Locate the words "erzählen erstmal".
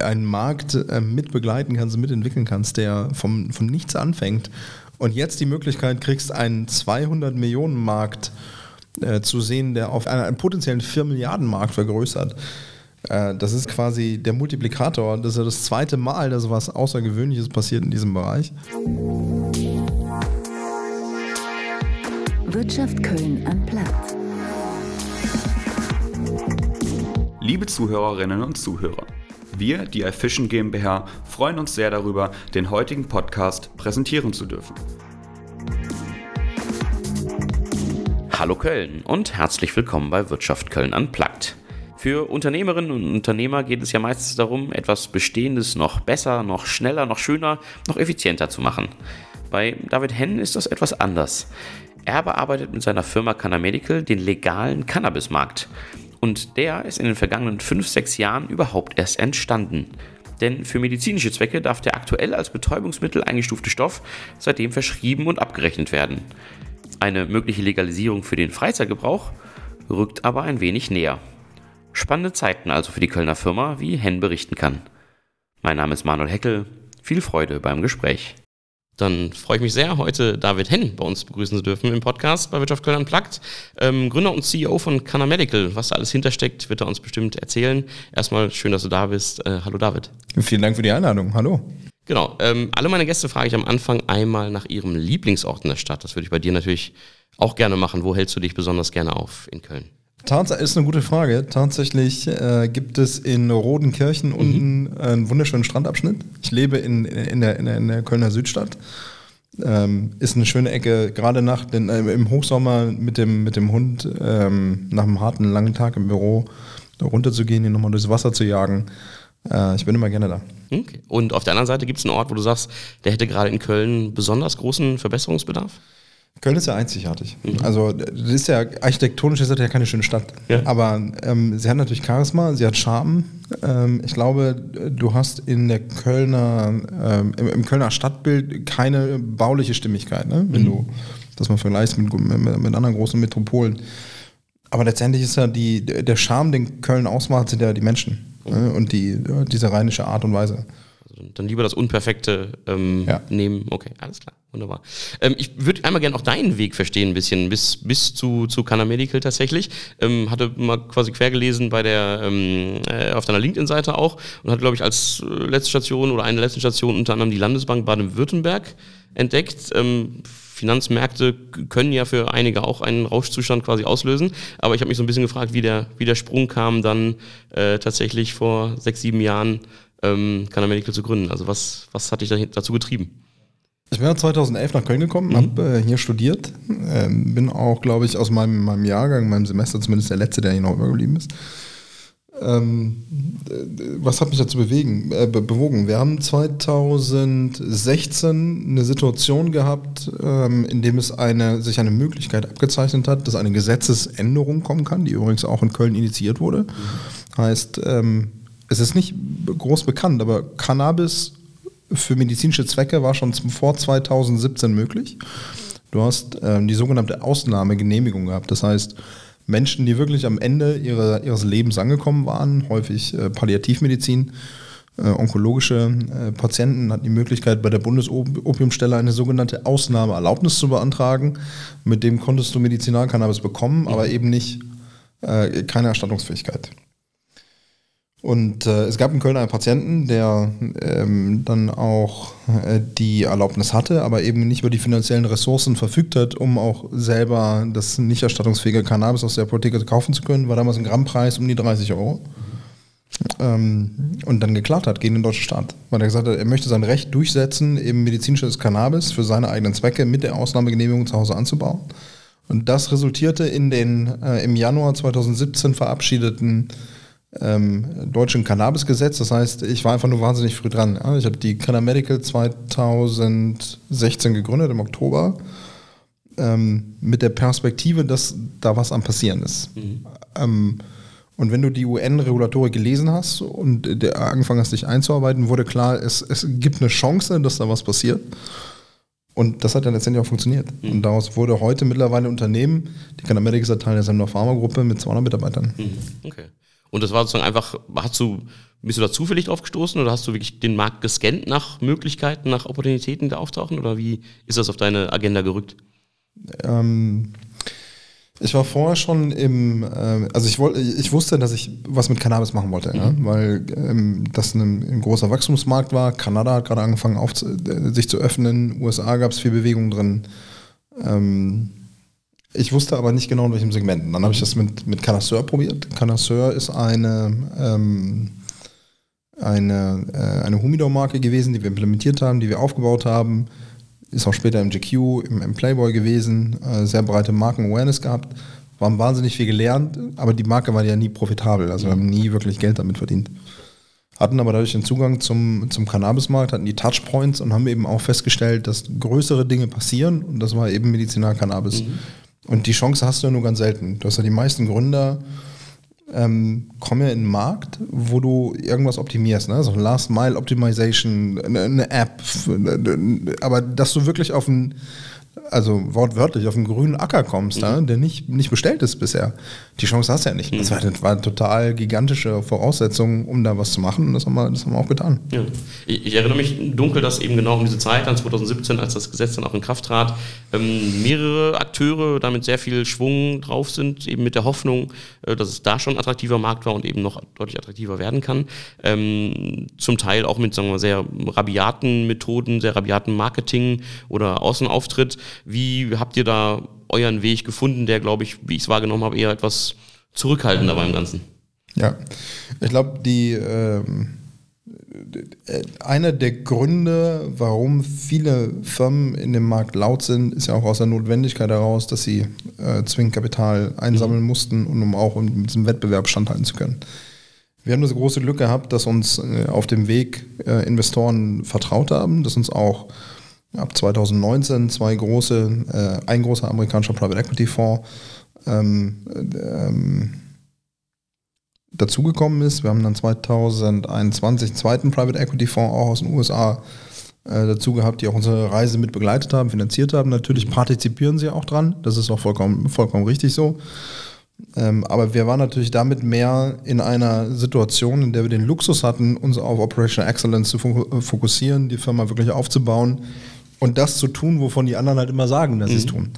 87.36-88.50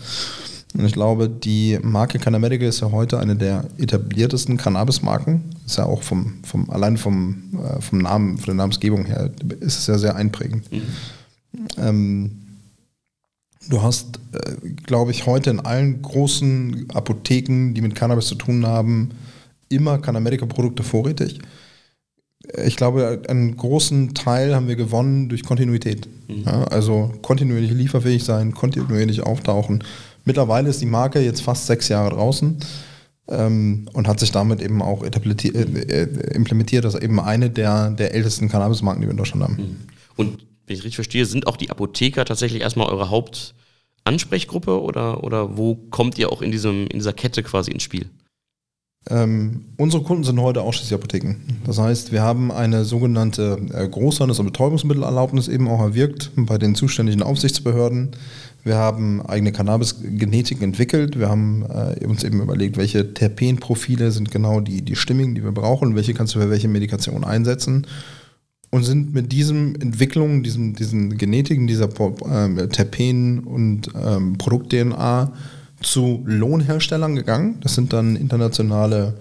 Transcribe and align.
Und 0.74 0.84
ich 0.84 0.92
glaube, 0.92 1.28
die 1.28 1.78
Marke 1.82 2.18
Canamedica 2.18 2.64
ist 2.64 2.80
ja 2.80 2.92
heute 2.92 3.18
eine 3.18 3.34
der 3.34 3.64
etabliertesten 3.78 4.56
Cannabis-Marken. 4.56 5.42
Ist 5.66 5.78
ja 5.78 5.86
auch 5.86 6.02
vom, 6.02 6.34
vom 6.44 6.70
allein 6.70 6.96
vom, 6.96 7.42
äh, 7.54 7.80
vom 7.80 7.98
Namen, 7.98 8.38
von 8.38 8.46
der 8.46 8.54
Namensgebung 8.54 9.04
her, 9.04 9.30
ist 9.60 9.78
es 9.78 9.86
ja 9.88 9.98
sehr 9.98 10.14
einprägend. 10.14 10.70
Mhm. 10.70 10.82
Ähm, 11.76 12.30
du 13.68 13.82
hast, 13.82 14.20
äh, 14.32 14.68
glaube 14.86 15.10
ich, 15.10 15.26
heute 15.26 15.50
in 15.50 15.60
allen 15.60 16.02
großen 16.02 16.86
Apotheken, 16.94 17.74
die 17.74 17.80
mit 17.80 17.96
Cannabis 17.96 18.26
zu 18.26 18.36
tun 18.36 18.64
haben, 18.64 19.10
immer 19.68 19.98
Canamedica-Produkte 19.98 20.84
vorrätig 20.84 21.40
ich 22.64 22.76
glaube, 22.76 23.22
einen 23.28 23.56
großen 23.56 24.14
Teil 24.14 24.54
haben 24.54 24.68
wir 24.68 24.76
gewonnen 24.76 25.28
durch 25.28 25.44
Kontinuität. 25.44 26.08
Mhm. 26.28 26.44
Ja, 26.44 26.64
also 26.64 27.12
kontinuierlich 27.22 27.72
lieferfähig 27.72 28.24
sein, 28.24 28.54
kontinuierlich 28.54 29.22
auftauchen. 29.22 29.84
Mittlerweile 30.24 30.68
ist 30.68 30.80
die 30.80 30.86
Marke 30.86 31.20
jetzt 31.20 31.42
fast 31.42 31.66
sechs 31.66 31.88
Jahre 31.88 32.10
draußen 32.10 32.56
ähm, 33.28 33.88
und 33.92 34.08
hat 34.08 34.20
sich 34.20 34.32
damit 34.32 34.60
eben 34.60 34.82
auch 34.82 35.02
äh, 35.02 35.08
äh, 35.08 36.34
implementiert 36.34 36.84
als 36.84 36.94
eben 36.94 37.20
eine 37.20 37.50
der, 37.50 37.90
der 37.90 38.14
ältesten 38.14 38.48
Cannabismarken, 38.48 39.02
die 39.02 39.08
wir 39.08 39.12
in 39.12 39.18
Deutschland 39.18 39.42
haben. 39.44 39.56
Mhm. 39.56 39.76
Und 40.16 40.46
wenn 40.66 40.76
ich 40.76 40.84
richtig 40.84 40.96
verstehe, 40.96 41.26
sind 41.26 41.46
auch 41.46 41.56
die 41.56 41.70
Apotheker 41.70 42.24
tatsächlich 42.24 42.62
erstmal 42.62 42.88
eure 42.88 43.10
Hauptansprechgruppe 43.10 44.80
oder, 44.80 45.24
oder 45.24 45.56
wo 45.56 45.74
kommt 45.74 46.18
ihr 46.18 46.32
auch 46.32 46.42
in, 46.42 46.52
diesem, 46.52 46.86
in 46.86 46.98
dieser 46.98 47.12
Kette 47.12 47.42
quasi 47.42 47.70
ins 47.70 47.82
Spiel? 47.82 48.08
Ähm, 49.08 49.64
unsere 49.78 50.02
Kunden 50.02 50.24
sind 50.24 50.38
heute 50.40 50.60
ausschließlich 50.60 50.94
Apotheken. 50.94 51.36
Das 51.64 51.78
heißt, 51.78 52.12
wir 52.12 52.22
haben 52.22 52.52
eine 52.52 52.84
sogenannte 52.84 53.58
äh, 53.72 53.84
Großhandels- 53.84 54.40
und 54.40 54.46
Betäubungsmittelerlaubnis 54.46 55.48
eben 55.48 55.68
auch 55.68 55.80
erwirkt 55.80 56.30
bei 56.36 56.58
den 56.58 56.74
zuständigen 56.74 57.22
Aufsichtsbehörden. 57.22 58.10
Wir 58.62 58.76
haben 58.76 59.24
eigene 59.24 59.52
Cannabis-Genetiken 59.52 60.62
entwickelt. 60.62 61.18
Wir 61.18 61.30
haben 61.30 61.64
äh, 61.64 62.06
uns 62.06 62.24
eben 62.24 62.42
überlegt, 62.42 62.76
welche 62.76 63.14
Terpenprofile 63.14 64.12
sind 64.12 64.30
genau 64.30 64.60
die, 64.60 64.82
die 64.82 64.96
stimmigen, 64.96 65.34
die 65.34 65.42
wir 65.42 65.52
brauchen, 65.52 65.96
welche 65.96 66.12
kannst 66.12 66.34
du 66.34 66.40
für 66.40 66.50
welche 66.50 66.68
Medikation 66.68 67.24
einsetzen. 67.24 67.86
Und 68.68 68.84
sind 68.84 69.14
mit 69.14 69.32
diesen 69.32 69.80
Entwicklungen, 69.80 70.42
diesen, 70.42 70.74
diesen 70.74 71.16
Genetiken, 71.16 71.66
dieser 71.66 71.88
äh, 71.88 72.68
Terpen- 72.68 73.40
und 73.40 73.90
ähm, 74.00 74.36
Produkt-DNA 74.36 75.32
zu 75.80 76.22
Lohnherstellern 76.26 77.16
gegangen. 77.16 77.58
Das 77.60 77.74
sind 77.74 77.92
dann 77.92 78.16
internationale 78.16 79.14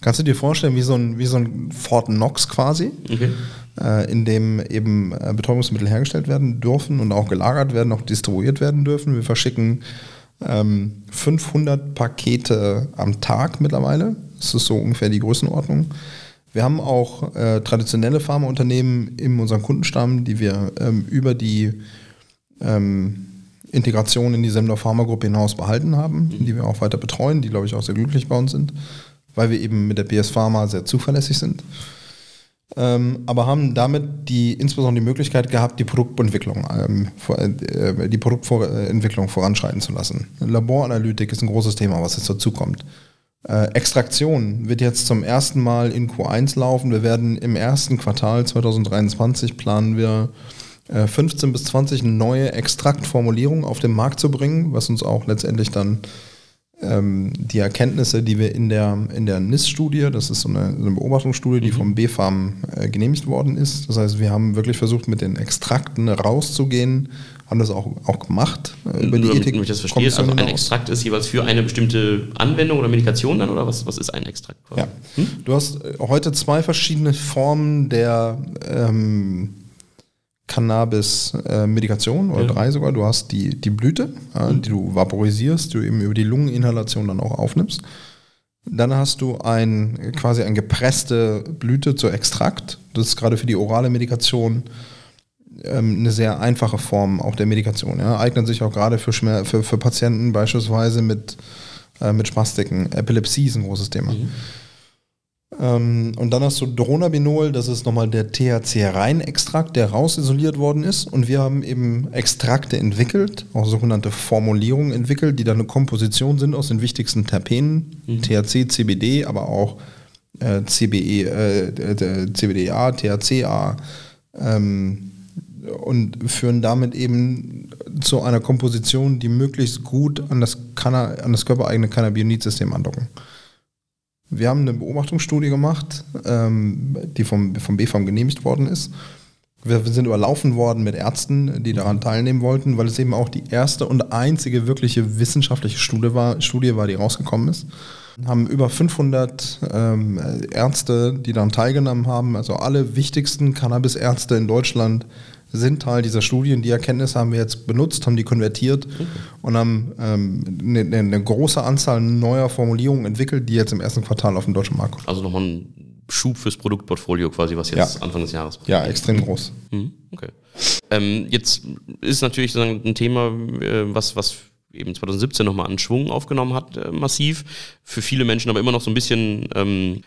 Kannst 0.00 0.18
du 0.18 0.24
dir 0.24 0.34
vorstellen, 0.34 0.74
wie 0.76 0.82
so 0.82 0.94
ein, 0.94 1.18
wie 1.18 1.26
so 1.26 1.36
ein 1.36 1.70
Fort 1.72 2.06
Knox 2.06 2.48
quasi, 2.48 2.90
okay. 3.10 3.30
äh, 3.80 4.10
in 4.10 4.24
dem 4.24 4.60
eben 4.60 5.12
äh, 5.12 5.32
Betäubungsmittel 5.34 5.88
hergestellt 5.88 6.28
werden 6.28 6.60
dürfen 6.60 7.00
und 7.00 7.12
auch 7.12 7.28
gelagert 7.28 7.72
werden, 7.72 7.92
auch 7.92 8.02
distribuiert 8.02 8.60
werden 8.60 8.84
dürfen. 8.84 9.14
Wir 9.14 9.22
verschicken 9.22 9.82
ähm, 10.44 11.02
500 11.10 11.94
Pakete 11.94 12.88
am 12.96 13.20
Tag 13.20 13.60
mittlerweile. 13.60 14.16
Das 14.38 14.54
ist 14.54 14.66
so 14.66 14.76
ungefähr 14.76 15.08
die 15.08 15.20
Größenordnung. 15.20 15.86
Wir 16.52 16.64
haben 16.64 16.80
auch 16.80 17.34
äh, 17.34 17.60
traditionelle 17.60 18.20
Pharmaunternehmen 18.20 19.16
in 19.16 19.40
unserem 19.40 19.62
Kundenstamm, 19.62 20.24
die 20.24 20.38
wir 20.38 20.72
ähm, 20.80 21.06
über 21.08 21.34
die 21.34 21.72
ähm, 22.60 23.26
Integration 23.72 24.34
in 24.34 24.42
die 24.42 24.50
Semler 24.50 24.76
Pharmagruppe 24.76 25.26
hinaus 25.26 25.56
behalten 25.56 25.96
haben, 25.96 26.24
mhm. 26.24 26.44
die 26.44 26.54
wir 26.54 26.64
auch 26.64 26.80
weiter 26.82 26.98
betreuen, 26.98 27.40
die, 27.40 27.48
glaube 27.48 27.66
ich, 27.66 27.74
auch 27.74 27.82
sehr 27.82 27.94
glücklich 27.94 28.28
bei 28.28 28.36
uns 28.36 28.52
sind, 28.52 28.72
weil 29.34 29.50
wir 29.50 29.58
eben 29.58 29.88
mit 29.88 29.96
der 29.96 30.04
BS 30.04 30.30
Pharma 30.30 30.66
sehr 30.66 30.84
zuverlässig 30.84 31.38
sind. 31.38 31.62
Ähm, 32.76 33.20
aber 33.26 33.46
haben 33.46 33.74
damit 33.74 34.28
die, 34.28 34.54
insbesondere 34.54 35.02
die 35.02 35.06
Möglichkeit 35.06 35.50
gehabt, 35.50 35.78
die 35.78 35.84
Produktentwicklung, 35.84 36.66
ähm, 36.70 37.08
äh, 37.28 38.08
die 38.08 38.18
Produktentwicklung 38.18 39.28
voranschreiten 39.28 39.80
zu 39.80 39.92
lassen. 39.92 40.28
Laboranalytik 40.40 41.32
ist 41.32 41.42
ein 41.42 41.48
großes 41.48 41.74
Thema, 41.74 42.00
was 42.00 42.16
jetzt 42.16 42.30
dazu 42.30 42.50
kommt. 42.50 42.84
Äh, 43.48 43.72
Extraktion 43.74 44.68
wird 44.68 44.80
jetzt 44.80 45.06
zum 45.06 45.24
ersten 45.24 45.60
Mal 45.60 45.90
in 45.90 46.10
Q1 46.10 46.58
laufen. 46.58 46.90
Wir 46.90 47.02
werden 47.02 47.36
im 47.38 47.56
ersten 47.56 47.98
Quartal 47.98 48.46
2023 48.46 49.56
planen 49.56 49.96
wir 49.96 50.28
15 50.88 51.48
äh, 51.48 51.52
bis 51.52 51.64
20 51.64 52.02
neue 52.02 52.52
Extraktformulierungen 52.52 53.64
auf 53.64 53.80
den 53.80 53.92
Markt 53.92 54.20
zu 54.20 54.30
bringen, 54.30 54.72
was 54.72 54.88
uns 54.88 55.02
auch 55.02 55.26
letztendlich 55.26 55.70
dann 55.70 56.00
ähm, 56.82 57.32
die 57.36 57.58
Erkenntnisse, 57.58 58.22
die 58.22 58.38
wir 58.38 58.54
in 58.54 58.68
der, 58.68 58.98
in 59.14 59.26
der 59.26 59.40
NIS-Studie, 59.40 60.08
das 60.12 60.30
ist 60.30 60.42
so 60.42 60.48
eine, 60.48 60.74
so 60.76 60.86
eine 60.86 60.90
Beobachtungsstudie, 60.96 61.60
die 61.60 61.72
mhm. 61.72 61.76
vom 61.76 61.94
BfArM 61.94 62.54
äh, 62.76 62.88
genehmigt 62.88 63.26
worden 63.26 63.56
ist. 63.56 63.88
Das 63.88 63.96
heißt, 63.96 64.18
wir 64.18 64.30
haben 64.30 64.56
wirklich 64.56 64.76
versucht, 64.76 65.08
mit 65.08 65.20
den 65.20 65.36
Extrakten 65.36 66.08
rauszugehen, 66.08 67.10
haben 67.52 67.58
das 67.58 67.70
auch, 67.70 67.86
auch 68.06 68.18
gemacht 68.18 68.74
äh, 68.86 69.06
über 69.06 69.18
die 69.18 69.28
Ethik. 69.28 69.54
Ich 69.54 69.68
das 69.68 69.80
verstehe, 69.80 70.06
also 70.06 70.22
ein 70.22 70.48
Extrakt 70.48 70.88
ist 70.88 71.04
jeweils 71.04 71.26
für 71.26 71.44
eine 71.44 71.62
bestimmte 71.62 72.28
Anwendung 72.34 72.78
oder 72.78 72.88
Medikation 72.88 73.38
dann 73.38 73.50
oder 73.50 73.66
was, 73.66 73.84
was 73.84 73.98
ist 73.98 74.08
ein 74.08 74.24
Extrakt? 74.24 74.58
Ja. 74.74 74.88
Hm? 75.16 75.28
Du 75.44 75.54
hast 75.54 75.84
äh, 75.84 75.98
heute 76.00 76.32
zwei 76.32 76.62
verschiedene 76.62 77.12
Formen 77.12 77.90
der 77.90 78.38
ähm, 78.66 79.50
Cannabis-Medikation 80.46 82.30
oder 82.30 82.46
ja. 82.46 82.52
drei 82.52 82.70
sogar. 82.70 82.92
Du 82.92 83.04
hast 83.04 83.32
die, 83.32 83.60
die 83.60 83.70
Blüte, 83.70 84.14
äh, 84.34 84.54
die 84.54 84.70
du 84.70 84.94
vaporisierst, 84.94 85.74
die 85.74 85.78
du 85.78 85.84
eben 85.84 86.00
über 86.00 86.14
die 86.14 86.24
Lungeninhalation 86.24 87.06
dann 87.06 87.20
auch 87.20 87.38
aufnimmst. 87.38 87.82
Dann 88.64 88.94
hast 88.94 89.20
du 89.20 89.36
ein, 89.38 90.12
quasi 90.16 90.42
eine 90.42 90.54
gepresste 90.54 91.44
Blüte 91.58 91.96
zur 91.96 92.14
Extrakt. 92.14 92.78
Das 92.94 93.08
ist 93.08 93.16
gerade 93.16 93.36
für 93.36 93.46
die 93.46 93.56
orale 93.56 93.90
Medikation 93.90 94.62
ähm, 95.64 95.98
eine 95.98 96.10
sehr 96.10 96.40
einfache 96.40 96.78
Form 96.78 97.20
auch 97.20 97.36
der 97.36 97.46
Medikation. 97.46 97.98
Ja. 97.98 98.18
Eignet 98.18 98.46
sich 98.46 98.62
auch 98.62 98.72
gerade 98.72 98.98
für, 98.98 99.12
für, 99.12 99.62
für 99.62 99.78
Patienten 99.78 100.32
beispielsweise 100.32 101.02
mit, 101.02 101.36
äh, 102.00 102.12
mit 102.12 102.28
Spastiken. 102.28 102.90
Epilepsie 102.92 103.46
ist 103.46 103.56
ein 103.56 103.64
großes 103.64 103.90
Thema. 103.90 104.12
Mhm. 104.12 104.30
Ähm, 105.60 106.12
und 106.16 106.30
dann 106.30 106.42
hast 106.42 106.60
du 106.60 106.66
Dronabinol, 106.66 107.52
das 107.52 107.68
ist 107.68 107.84
nochmal 107.84 108.08
der 108.08 108.32
THC-Reinextrakt, 108.32 109.76
der 109.76 109.90
rausisoliert 109.90 110.58
worden 110.58 110.82
ist. 110.82 111.06
Und 111.12 111.28
wir 111.28 111.40
haben 111.40 111.62
eben 111.62 112.12
Extrakte 112.12 112.78
entwickelt, 112.78 113.46
auch 113.52 113.66
sogenannte 113.66 114.10
Formulierungen 114.10 114.92
entwickelt, 114.92 115.38
die 115.38 115.44
dann 115.44 115.58
eine 115.58 115.66
Komposition 115.66 116.38
sind 116.38 116.54
aus 116.54 116.68
den 116.68 116.80
wichtigsten 116.80 117.26
Terpenen, 117.26 118.02
mhm. 118.06 118.22
THC, 118.22 118.68
CBD, 118.68 119.26
aber 119.26 119.48
auch 119.48 119.76
äh, 120.40 120.62
CBE, 120.64 121.28
äh, 121.28 122.32
CBDA, 122.32 122.92
THCA. 122.92 123.76
Ähm, 124.38 125.11
und 125.68 126.30
führen 126.30 126.62
damit 126.62 126.94
eben 126.94 127.70
zu 128.00 128.22
einer 128.22 128.40
Komposition, 128.40 129.18
die 129.18 129.28
möglichst 129.28 129.84
gut 129.84 130.22
an 130.30 130.40
das, 130.40 130.58
Canna 130.74 131.14
an 131.14 131.32
das 131.32 131.46
körpereigene 131.46 131.88
Cannabinoid-System 131.88 132.72
andocken. 132.72 133.08
Wir 134.30 134.48
haben 134.48 134.62
eine 134.62 134.72
Beobachtungsstudie 134.72 135.50
gemacht, 135.50 136.04
ähm, 136.24 136.96
die 137.16 137.24
vom, 137.24 137.54
vom 137.56 137.76
BFAM 137.76 138.06
genehmigt 138.06 138.44
worden 138.44 138.66
ist. 138.66 138.90
Wir 139.64 139.80
sind 139.84 140.06
überlaufen 140.06 140.56
worden 140.56 140.82
mit 140.82 140.96
Ärzten, 140.96 141.62
die 141.62 141.72
daran 141.72 142.00
teilnehmen 142.00 142.40
wollten, 142.40 142.78
weil 142.78 142.86
es 142.86 142.98
eben 142.98 143.14
auch 143.14 143.28
die 143.28 143.44
erste 143.50 143.86
und 143.86 144.12
einzige 144.12 144.66
wirkliche 144.66 145.20
wissenschaftliche 145.20 145.78
Studie 145.78 146.14
war, 146.14 146.40
Studie 146.40 146.74
war 146.74 146.88
die 146.88 146.94
rausgekommen 146.94 147.48
ist. 147.48 147.66
Wir 148.16 148.28
haben 148.28 148.46
über 148.46 148.68
500 148.68 149.60
ähm, 149.72 150.20
Ärzte, 150.50 151.14
die 151.14 151.32
daran 151.32 151.52
teilgenommen 151.52 152.06
haben, 152.06 152.36
also 152.36 152.54
alle 152.54 152.96
wichtigsten 152.96 153.54
Cannabis-Ärzte 153.54 154.34
in 154.34 154.48
Deutschland 154.48 155.06
sind 155.52 155.82
Teil 155.82 156.02
dieser 156.02 156.22
Studien. 156.22 156.62
Die 156.62 156.70
Erkenntnisse 156.70 157.18
haben 157.18 157.32
wir 157.32 157.38
jetzt 157.38 157.66
benutzt, 157.66 158.06
haben 158.06 158.16
die 158.16 158.24
konvertiert 158.24 158.86
okay. 158.86 159.06
und 159.42 159.56
haben 159.56 159.92
ähm, 159.98 160.58
eine, 160.60 160.98
eine, 160.98 161.22
große 161.22 161.62
Anzahl 161.62 162.00
neuer 162.00 162.48
Formulierungen 162.48 163.04
entwickelt, 163.04 163.48
die 163.48 163.54
jetzt 163.54 163.72
im 163.72 163.80
ersten 163.80 164.02
Quartal 164.02 164.36
auf 164.36 164.44
dem 164.44 164.54
deutschen 164.54 164.76
Markt 164.76 164.92
kommen. 164.92 165.08
Also 165.08 165.22
nochmal 165.22 165.42
ein 165.42 166.02
Schub 166.08 166.36
fürs 166.36 166.56
Produktportfolio 166.56 167.30
quasi, 167.30 167.56
was 167.56 167.70
jetzt 167.70 167.96
ja. 167.96 168.02
Anfang 168.02 168.22
des 168.22 168.32
Jahres 168.32 168.58
passiert. 168.58 168.84
Ja, 168.84 168.86
extrem 168.86 169.24
groß. 169.24 169.52
Mhm. 169.70 169.92
Okay. 170.10 170.28
Ähm, 170.90 171.26
jetzt 171.30 171.62
ist 172.00 172.22
natürlich 172.22 172.56
ein 172.56 172.94
Thema, 172.94 173.28
äh, 173.60 173.94
was, 173.94 174.16
was 174.16 174.36
eben 174.72 174.94
2017 174.94 175.46
nochmal 175.46 175.66
an 175.66 175.78
Schwung 175.78 176.10
aufgenommen 176.10 176.54
hat, 176.54 176.76
äh, 176.76 176.90
massiv. 176.90 177.44
Für 177.82 178.02
viele 178.02 178.24
Menschen 178.24 178.50
aber 178.50 178.60
immer 178.60 178.72
noch 178.72 178.80
so 178.80 178.90
ein 178.90 178.94
bisschen 178.94 179.48
ähm, 179.54 180.02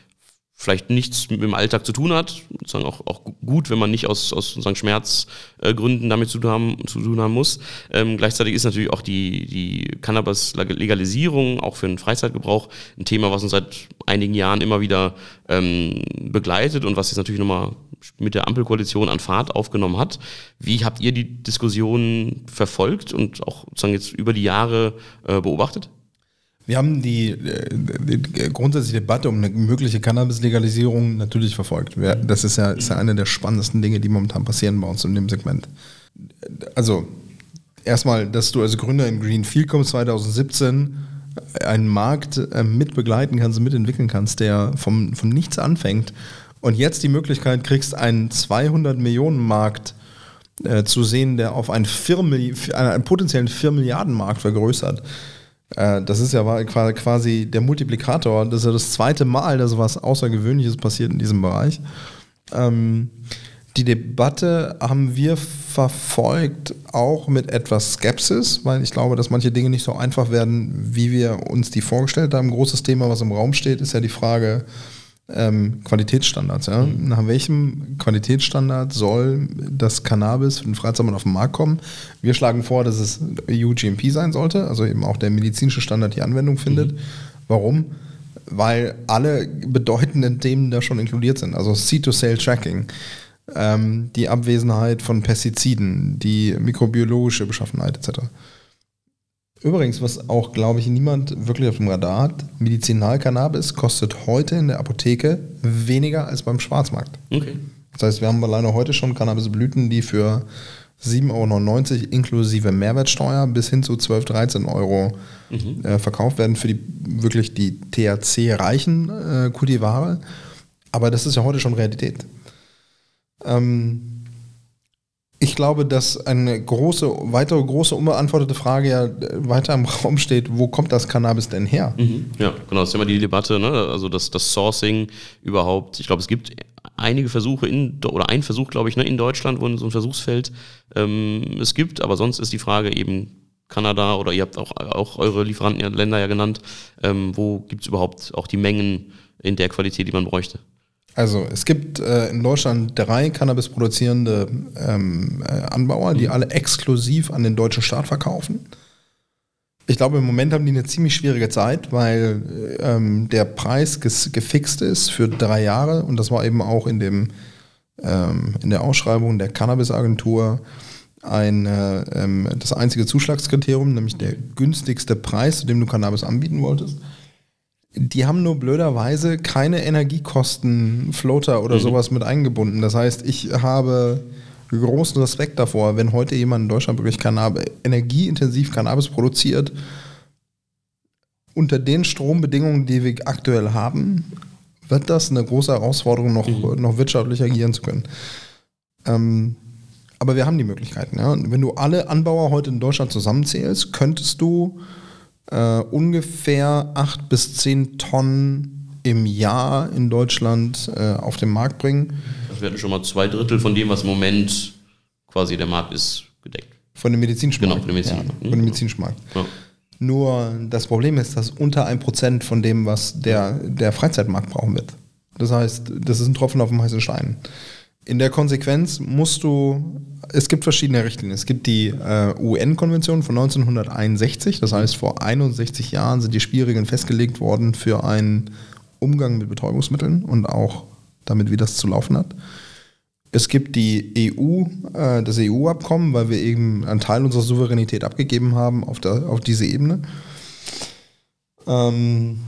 vielleicht 0.58 0.90
nichts 0.90 1.30
mit 1.30 1.44
dem 1.44 1.54
Alltag 1.54 1.86
zu 1.86 1.92
tun 1.92 2.14
hat, 2.14 2.42
sozusagen 2.50 2.86
auch, 2.86 3.02
auch 3.06 3.22
gut, 3.46 3.70
wenn 3.70 3.78
man 3.78 3.92
nicht 3.92 4.08
aus, 4.08 4.32
aus 4.32 4.50
sozusagen 4.50 4.78
Schmerzgründen 4.78 6.10
damit 6.10 6.30
zu 6.30 6.40
tun 6.40 6.50
haben, 6.50 6.88
zu 6.88 7.02
tun 7.02 7.20
haben 7.20 7.34
muss. 7.34 7.60
Ähm, 7.92 8.16
gleichzeitig 8.16 8.54
ist 8.54 8.64
natürlich 8.64 8.92
auch 8.92 9.02
die, 9.02 9.46
die 9.48 9.84
Cannabis-Legalisierung 10.00 11.60
auch 11.60 11.76
für 11.76 11.88
den 11.88 11.98
Freizeitgebrauch 11.98 12.70
ein 12.98 13.04
Thema, 13.04 13.32
was 13.32 13.44
uns 13.44 13.52
seit 13.52 13.90
einigen 14.06 14.34
Jahren 14.34 14.62
immer 14.62 14.80
wieder 14.80 15.16
ähm, 15.50 16.02
begleitet 16.22 16.86
und 16.86 16.96
was 16.96 17.12
jetzt 17.12 17.18
natürlich 17.18 17.40
nochmal 17.40 17.76
mit 18.18 18.34
der 18.34 18.48
Ampelkoalition 18.48 19.10
an 19.10 19.20
Fahrt 19.20 19.56
aufgenommen 19.56 19.98
hat. 19.98 20.20
Wie 20.60 20.86
habt 20.86 21.02
ihr 21.02 21.12
die 21.12 21.44
Diskussion 21.44 22.46
verfolgt 22.48 23.12
und 23.12 23.46
auch 23.46 23.66
sozusagen 23.66 23.94
jetzt 23.94 24.14
über 24.14 24.32
die 24.32 24.44
Jahre 24.44 24.94
äh, 25.28 25.42
beobachtet? 25.42 25.90
Wir 26.68 26.78
haben 26.78 27.02
die, 27.02 27.32
äh, 27.32 27.70
die, 27.72 28.18
die, 28.18 28.54
grundsätzliche 28.54 29.00
Debatte 29.02 29.30
um 29.30 29.38
eine 29.38 29.50
mögliche 29.50 30.00
Cannabis-Legalisierung 30.00 31.18
natürlich 31.18 31.56
verfolgt. 31.56 32.00
Wir, 32.00 32.16
das 32.16 32.44
ist 32.44 32.58
ja, 32.58 32.72
ist 32.72 32.90
ja 32.90 32.98
eine 32.98 33.16
der 33.16 33.26
spannendsten 33.26 33.82
Dinge, 33.82 34.00
die 34.00 34.10
momentan 34.10 34.46
passieren 34.46 34.80
bei 34.82 34.88
uns 34.88 35.04
in 35.06 35.16
dem 35.16 35.30
Segment. 35.30 35.68
Also, 36.74 37.08
erstmal, 37.84 38.28
dass 38.28 38.52
du 38.52 38.62
als 38.62 38.78
Gründer 38.78 39.08
in 39.08 39.20
Greenfield 39.20 39.68
kommst 39.68 39.92
2017, 39.92 40.98
einen 41.64 41.88
Markt 41.88 42.38
äh, 42.38 42.64
mitbegleiten 42.64 43.40
kannst, 43.40 43.60
mitentwickeln 43.60 44.08
kannst, 44.08 44.40
der 44.40 44.72
vom, 44.76 45.14
von 45.16 45.30
nichts 45.30 45.60
anfängt 45.60 46.14
und 46.62 46.78
jetzt 46.78 47.04
die 47.04 47.10
Möglichkeit 47.10 47.64
kriegst, 47.64 47.94
einen 47.94 48.32
200 48.32 48.98
Millionen 48.98 49.38
Markt 49.38 49.94
äh, 50.64 50.84
zu 50.84 51.04
sehen, 51.04 51.38
der 51.38 51.54
auf 51.54 51.70
einen, 51.70 51.86
4 51.86 52.20
einen 52.74 53.04
potenziellen 53.04 53.50
4 53.50 53.72
Milliarden 53.72 54.14
Markt 54.14 54.42
vergrößert 54.42 55.04
das 55.70 56.20
ist 56.20 56.34
ja 56.34 56.64
quasi 56.64 57.48
der 57.50 57.62
Multiplikator. 57.62 58.46
Das 58.46 58.62
ist 58.62 58.66
ja 58.66 58.72
das 58.72 58.92
zweite 58.92 59.26
Mal, 59.26 59.58
dass 59.58 59.78
was 59.78 59.98
Außergewöhnliches 59.98 60.78
passiert 60.78 61.12
in 61.12 61.20
diesem 61.20 61.42
Bereich. 61.42 61.82
Ähm, 62.54 63.10
die 63.78 63.84
Debatte 63.84 64.78
haben 64.80 65.16
wir 65.16 65.36
verfolgt, 65.36 66.74
auch 66.94 67.28
mit 67.28 67.52
etwas 67.52 67.94
Skepsis, 67.94 68.62
weil 68.64 68.82
ich 68.82 68.92
glaube, 68.92 69.18
dass 69.18 69.30
manche 69.30 69.52
Dinge 69.52 69.70
nicht 69.70 69.84
so 69.84 69.94
einfach 69.94 70.32
werden, 70.32 70.74
wie 70.96 71.12
wir 71.12 71.50
uns 71.50 71.72
die 71.72 71.82
vorgestellt 71.82 72.34
haben. 72.34 72.48
Ein 72.48 72.54
großes 72.54 72.84
Thema, 72.84 73.10
was 73.10 73.20
im 73.20 73.34
Raum 73.34 73.52
steht, 73.52 73.82
ist 73.82 73.92
ja 73.92 74.00
die 74.00 74.08
Frage, 74.08 74.64
ähm, 75.34 75.82
Qualitätsstandards. 75.84 76.68
Ja? 76.68 76.86
Mhm. 76.86 77.08
Nach 77.08 77.26
welchem 77.28 77.98
Qualitätsstandard 77.98 78.94
soll 78.94 79.48
das 79.72 80.04
Cannabis 80.04 80.60
für 80.60 80.66
den 80.66 80.76
Freizeitmann 80.76 81.16
auf 81.16 81.24
den 81.24 81.34
Markt 81.34 81.54
kommen? 81.54 81.80
Wir 82.22 82.34
schlagen 82.34 82.64
vor, 82.64 82.84
dass 82.84 83.00
es 83.00 83.20
EU-GMP 83.50 84.12
sein 84.12 84.32
sollte, 84.32 84.68
also 84.68 84.86
eben 84.86 85.04
auch 85.04 85.18
der 85.18 85.30
medizinische 85.30 85.82
Standard 85.82 86.16
die 86.16 86.22
Anwendung 86.22 86.58
findet. 86.58 86.94
Mhm. 86.94 86.98
Warum? 87.48 87.86
Weil 88.48 88.96
alle 89.08 89.48
bedeutenden 89.48 90.40
Themen 90.40 90.70
da 90.70 90.82
schon 90.82 91.00
inkludiert 91.00 91.40
sind. 91.40 91.56
Also 91.56 91.74
Seed-to-Sale-Tracking, 91.74 92.86
ähm, 93.56 94.12
die 94.16 94.30
Abwesenheit 94.30 95.02
von 95.02 95.24
Pestiziden, 95.24 96.20
die 96.20 96.56
mikrobiologische 96.60 97.48
Beschaffenheit 97.48 97.98
etc. 97.98 98.22
Übrigens, 99.66 100.00
was 100.00 100.30
auch, 100.30 100.52
glaube 100.52 100.80
ich, 100.80 100.86
niemand 100.86 101.48
wirklich 101.48 101.68
auf 101.68 101.78
dem 101.78 101.88
Radar 101.88 102.22
hat, 102.22 102.46
Medizinalcannabis 102.60 103.74
kostet 103.74 104.28
heute 104.28 104.58
in 104.58 104.68
der 104.68 104.80
Apotheke 104.80 105.40
weniger 105.64 106.28
als 106.28 106.44
beim 106.44 106.60
Schwarzmarkt. 106.60 107.18
Okay. 107.32 107.58
Das 107.94 108.04
heißt, 108.04 108.22
wir 108.22 108.28
haben 108.28 108.44
alleine 108.44 108.76
heute 108.76 108.94
schon 108.94 109.16
Cannabisblüten, 109.16 109.90
die 109.90 110.04
für 110.04 110.46
7,99 111.04 111.32
Euro 111.32 112.12
inklusive 112.12 112.72
Mehrwertsteuer 112.72 113.48
bis 113.48 113.72
hin 113.72 113.82
zu 113.82 113.96
12, 113.98 114.26
13 114.26 114.66
Euro 114.66 115.18
mhm. 115.50 115.84
äh, 115.84 115.98
verkauft 115.98 116.38
werden 116.38 116.56
für 116.56 116.68
die 116.68 116.80
wirklich 117.24 117.56
die 117.56 117.82
THC-reichen 117.82 119.10
äh, 119.10 119.50
Kultivare. 119.50 120.22
Aber 120.92 121.10
das 121.10 121.26
ist 121.26 121.38
ja 121.38 121.44
heute 121.44 121.60
schon 121.60 121.74
Realität. 121.74 122.24
Ähm, 123.44 124.15
ich 125.46 125.56
glaube, 125.56 125.86
dass 125.86 126.26
eine 126.26 126.60
große, 126.60 127.08
weitere 127.32 127.64
große 127.64 127.94
unbeantwortete 127.94 128.56
Frage 128.56 128.90
ja 128.90 129.10
weiter 129.48 129.76
im 129.76 129.86
Raum 129.86 130.18
steht, 130.18 130.48
wo 130.50 130.68
kommt 130.68 130.92
das 130.92 131.08
Cannabis 131.08 131.50
denn 131.50 131.68
her? 131.68 131.94
Mhm. 131.98 132.32
Ja, 132.40 132.52
genau, 132.68 132.82
das 132.82 132.90
ist 132.90 132.96
immer 132.96 133.06
die 133.06 133.20
Debatte, 133.20 133.60
ne? 133.60 133.70
also 133.70 134.10
das, 134.10 134.32
das 134.32 134.52
Sourcing 134.52 135.08
überhaupt. 135.44 136.00
Ich 136.00 136.08
glaube, 136.08 136.20
es 136.20 136.28
gibt 136.28 136.52
einige 136.98 137.30
Versuche 137.30 137.68
in, 137.68 138.00
oder 138.12 138.30
ein 138.30 138.42
Versuch, 138.42 138.70
glaube 138.70 138.90
ich, 138.90 138.98
ne, 138.98 139.04
in 139.04 139.18
Deutschland, 139.18 139.62
wo 139.62 139.78
so 139.78 139.86
ein 139.86 139.92
Versuchsfeld 139.92 140.52
ähm, 140.96 141.58
es 141.62 141.76
gibt, 141.76 142.02
aber 142.02 142.18
sonst 142.18 142.40
ist 142.40 142.52
die 142.52 142.60
Frage 142.60 142.98
eben 142.98 143.52
Kanada 143.68 144.16
oder 144.16 144.32
ihr 144.32 144.42
habt 144.42 144.58
auch, 144.58 144.72
auch 144.76 145.20
eure 145.20 145.44
Lieferantenländer 145.44 146.18
ja 146.18 146.28
genannt, 146.28 146.60
ähm, 147.04 147.38
wo 147.38 147.60
gibt 147.60 147.84
es 147.84 147.88
überhaupt 147.88 148.34
auch 148.34 148.48
die 148.48 148.58
Mengen 148.58 149.14
in 149.44 149.56
der 149.56 149.70
Qualität, 149.70 150.08
die 150.08 150.12
man 150.12 150.26
bräuchte? 150.26 150.58
Also 151.16 151.48
es 151.50 151.64
gibt 151.64 152.00
äh, 152.00 152.28
in 152.28 152.44
Deutschland 152.44 152.92
drei 152.96 153.30
Cannabis 153.30 153.70
produzierende 153.70 154.48
ähm, 154.76 155.44
äh, 155.48 155.62
Anbauer, 155.74 156.14
die 156.14 156.26
mhm. 156.26 156.32
alle 156.32 156.50
exklusiv 156.50 157.32
an 157.32 157.44
den 157.44 157.56
deutschen 157.56 157.82
Staat 157.82 158.08
verkaufen. 158.08 158.68
Ich 159.88 159.98
glaube, 159.98 160.18
im 160.18 160.26
Moment 160.26 160.52
haben 160.52 160.66
die 160.66 160.72
eine 160.72 160.84
ziemlich 160.84 161.16
schwierige 161.16 161.48
Zeit, 161.48 161.92
weil 161.92 162.78
ähm, 162.82 163.30
der 163.30 163.46
Preis 163.46 164.00
gefixt 164.02 164.82
ist 164.82 165.12
für 165.12 165.30
drei 165.30 165.64
Jahre 165.64 166.04
und 166.04 166.18
das 166.18 166.32
war 166.32 166.44
eben 166.44 166.62
auch 166.62 166.88
in, 166.88 167.00
dem, 167.00 167.30
ähm, 168.02 168.56
in 168.62 168.72
der 168.72 168.82
Ausschreibung 168.82 169.38
der 169.38 169.50
Cannabis-Agentur 169.50 170.60
ein, 171.22 171.66
äh, 171.66 172.02
ähm, 172.14 172.50
das 172.58 172.74
einzige 172.74 173.06
Zuschlagskriterium, 173.06 173.94
nämlich 173.94 174.18
der 174.18 174.34
günstigste 174.34 175.16
Preis, 175.16 175.60
zu 175.60 175.66
dem 175.66 175.80
du 175.80 175.86
Cannabis 175.86 176.24
anbieten 176.24 176.62
wolltest. 176.62 176.98
Die 177.96 178.26
haben 178.26 178.44
nur 178.44 178.60
blöderweise 178.60 179.38
keine 179.38 179.86
Energiekosten, 179.86 181.14
Floater 181.14 181.64
oder 181.64 181.76
mhm. 181.76 181.80
sowas 181.80 182.12
mit 182.12 182.24
eingebunden. 182.24 182.82
Das 182.82 182.94
heißt, 182.94 183.26
ich 183.26 183.52
habe 183.54 184.22
großen 184.70 185.22
Respekt 185.22 185.60
davor, 185.60 185.96
wenn 185.98 186.12
heute 186.12 186.36
jemand 186.36 186.64
in 186.64 186.70
Deutschland 186.70 187.00
wirklich 187.00 187.20
Cannabis, 187.20 187.66
energieintensiv 187.84 188.72
Cannabis 188.72 189.08
produziert, 189.08 189.72
unter 191.54 191.80
den 191.80 192.04
Strombedingungen, 192.04 192.86
die 192.86 193.04
wir 193.04 193.16
aktuell 193.26 193.72
haben, 193.72 194.26
wird 194.90 195.10
das 195.10 195.32
eine 195.32 195.44
große 195.44 195.72
Herausforderung, 195.72 196.34
noch, 196.34 196.48
mhm. 196.48 196.82
noch 196.82 196.98
wirtschaftlich 196.98 197.42
agieren 197.42 197.74
zu 197.74 197.82
können. 197.82 198.04
Ähm, 199.06 199.56
aber 200.20 200.36
wir 200.36 200.46
haben 200.46 200.58
die 200.58 200.64
Möglichkeiten. 200.64 201.18
Ja? 201.18 201.36
Wenn 201.38 201.62
du 201.62 201.74
alle 201.74 202.10
Anbauer 202.10 202.52
heute 202.52 202.70
in 202.70 202.80
Deutschland 202.80 203.12
zusammenzählst, 203.12 203.94
könntest 203.94 204.42
du 204.42 204.80
äh, 205.52 205.80
ungefähr 205.80 206.92
8 206.94 207.30
bis 207.30 207.56
10 207.56 207.98
Tonnen 207.98 209.00
im 209.04 209.26
Jahr 209.26 209.92
in 209.92 210.10
Deutschland 210.10 210.92
äh, 210.96 211.14
auf 211.14 211.38
den 211.38 211.50
Markt 211.50 211.78
bringen. 211.78 212.14
Das 212.50 212.62
wären 212.62 212.78
schon 212.78 212.90
mal 212.90 213.04
zwei 213.04 213.28
Drittel 213.28 213.60
von 213.60 213.76
dem, 213.76 213.90
was 213.90 214.02
im 214.02 214.08
Moment 214.08 214.74
quasi 215.28 215.58
der 215.58 215.68
Markt 215.68 215.94
ist, 215.94 216.24
gedeckt. 216.42 216.74
Von 216.94 217.12
dem 217.12 217.20
medizinischen 217.20 217.62
genau, 217.62 217.76
Markt. 217.76 217.86
Von 217.86 217.90
dem 217.90 217.96
medizinischen, 217.96 218.28
ja, 218.28 218.42
von 218.42 218.52
dem 218.52 218.60
medizinischen 218.62 219.02
Markt. 219.02 219.22
Ja. 219.36 219.46
Nur 220.00 220.56
das 220.70 220.88
Problem 220.88 221.18
ist, 221.18 221.38
dass 221.38 221.52
unter 221.52 221.88
1% 221.88 222.44
von 222.44 222.62
dem, 222.62 222.86
was 222.86 223.20
der, 223.20 223.54
der 223.60 223.92
Freizeitmarkt 223.92 224.50
brauchen 224.50 224.76
wird. 224.76 224.94
Das 225.38 225.52
heißt, 225.52 225.92
das 226.00 226.20
ist 226.20 226.28
ein 226.28 226.34
Tropfen 226.34 226.62
auf 226.62 226.70
dem 226.70 226.82
heißen 226.82 227.02
Stein. 227.02 227.38
In 228.06 228.20
der 228.20 228.30
Konsequenz 228.30 229.00
musst 229.00 229.44
du, 229.44 230.00
es 230.30 230.48
gibt 230.48 230.64
verschiedene 230.64 231.04
Richtlinien. 231.04 231.34
Es 231.34 231.48
gibt 231.48 231.66
die 231.66 231.88
äh, 231.88 232.36
UN-Konvention 232.40 233.24
von 233.24 233.36
1961, 233.36 234.60
das 234.60 234.74
heißt 234.74 234.96
vor 234.96 235.24
61 235.24 235.92
Jahren 235.92 236.22
sind 236.22 236.34
die 236.34 236.40
Spielregeln 236.40 236.86
festgelegt 236.86 237.40
worden 237.40 237.74
für 237.74 238.04
einen 238.04 238.52
Umgang 239.00 239.40
mit 239.40 239.50
Betäubungsmitteln 239.50 240.24
und 240.24 240.46
auch 240.46 240.84
damit, 241.26 241.50
wie 241.50 241.58
das 241.58 241.78
zu 241.78 241.88
laufen 241.88 242.16
hat. 242.16 242.28
Es 243.32 243.50
gibt 243.50 243.76
die 243.76 244.34
EU, 244.38 244.66
äh, 244.94 245.24
das 245.24 245.38
EU-Abkommen, 245.40 246.14
weil 246.14 246.30
wir 246.30 246.38
eben 246.38 246.86
einen 246.86 247.00
Teil 247.00 247.26
unserer 247.26 247.42
Souveränität 247.42 248.04
abgegeben 248.04 248.54
haben 248.54 248.84
auf, 248.84 249.00
der, 249.00 249.28
auf 249.28 249.40
diese 249.40 249.66
Ebene. 249.66 250.04
Ähm, 251.68 252.42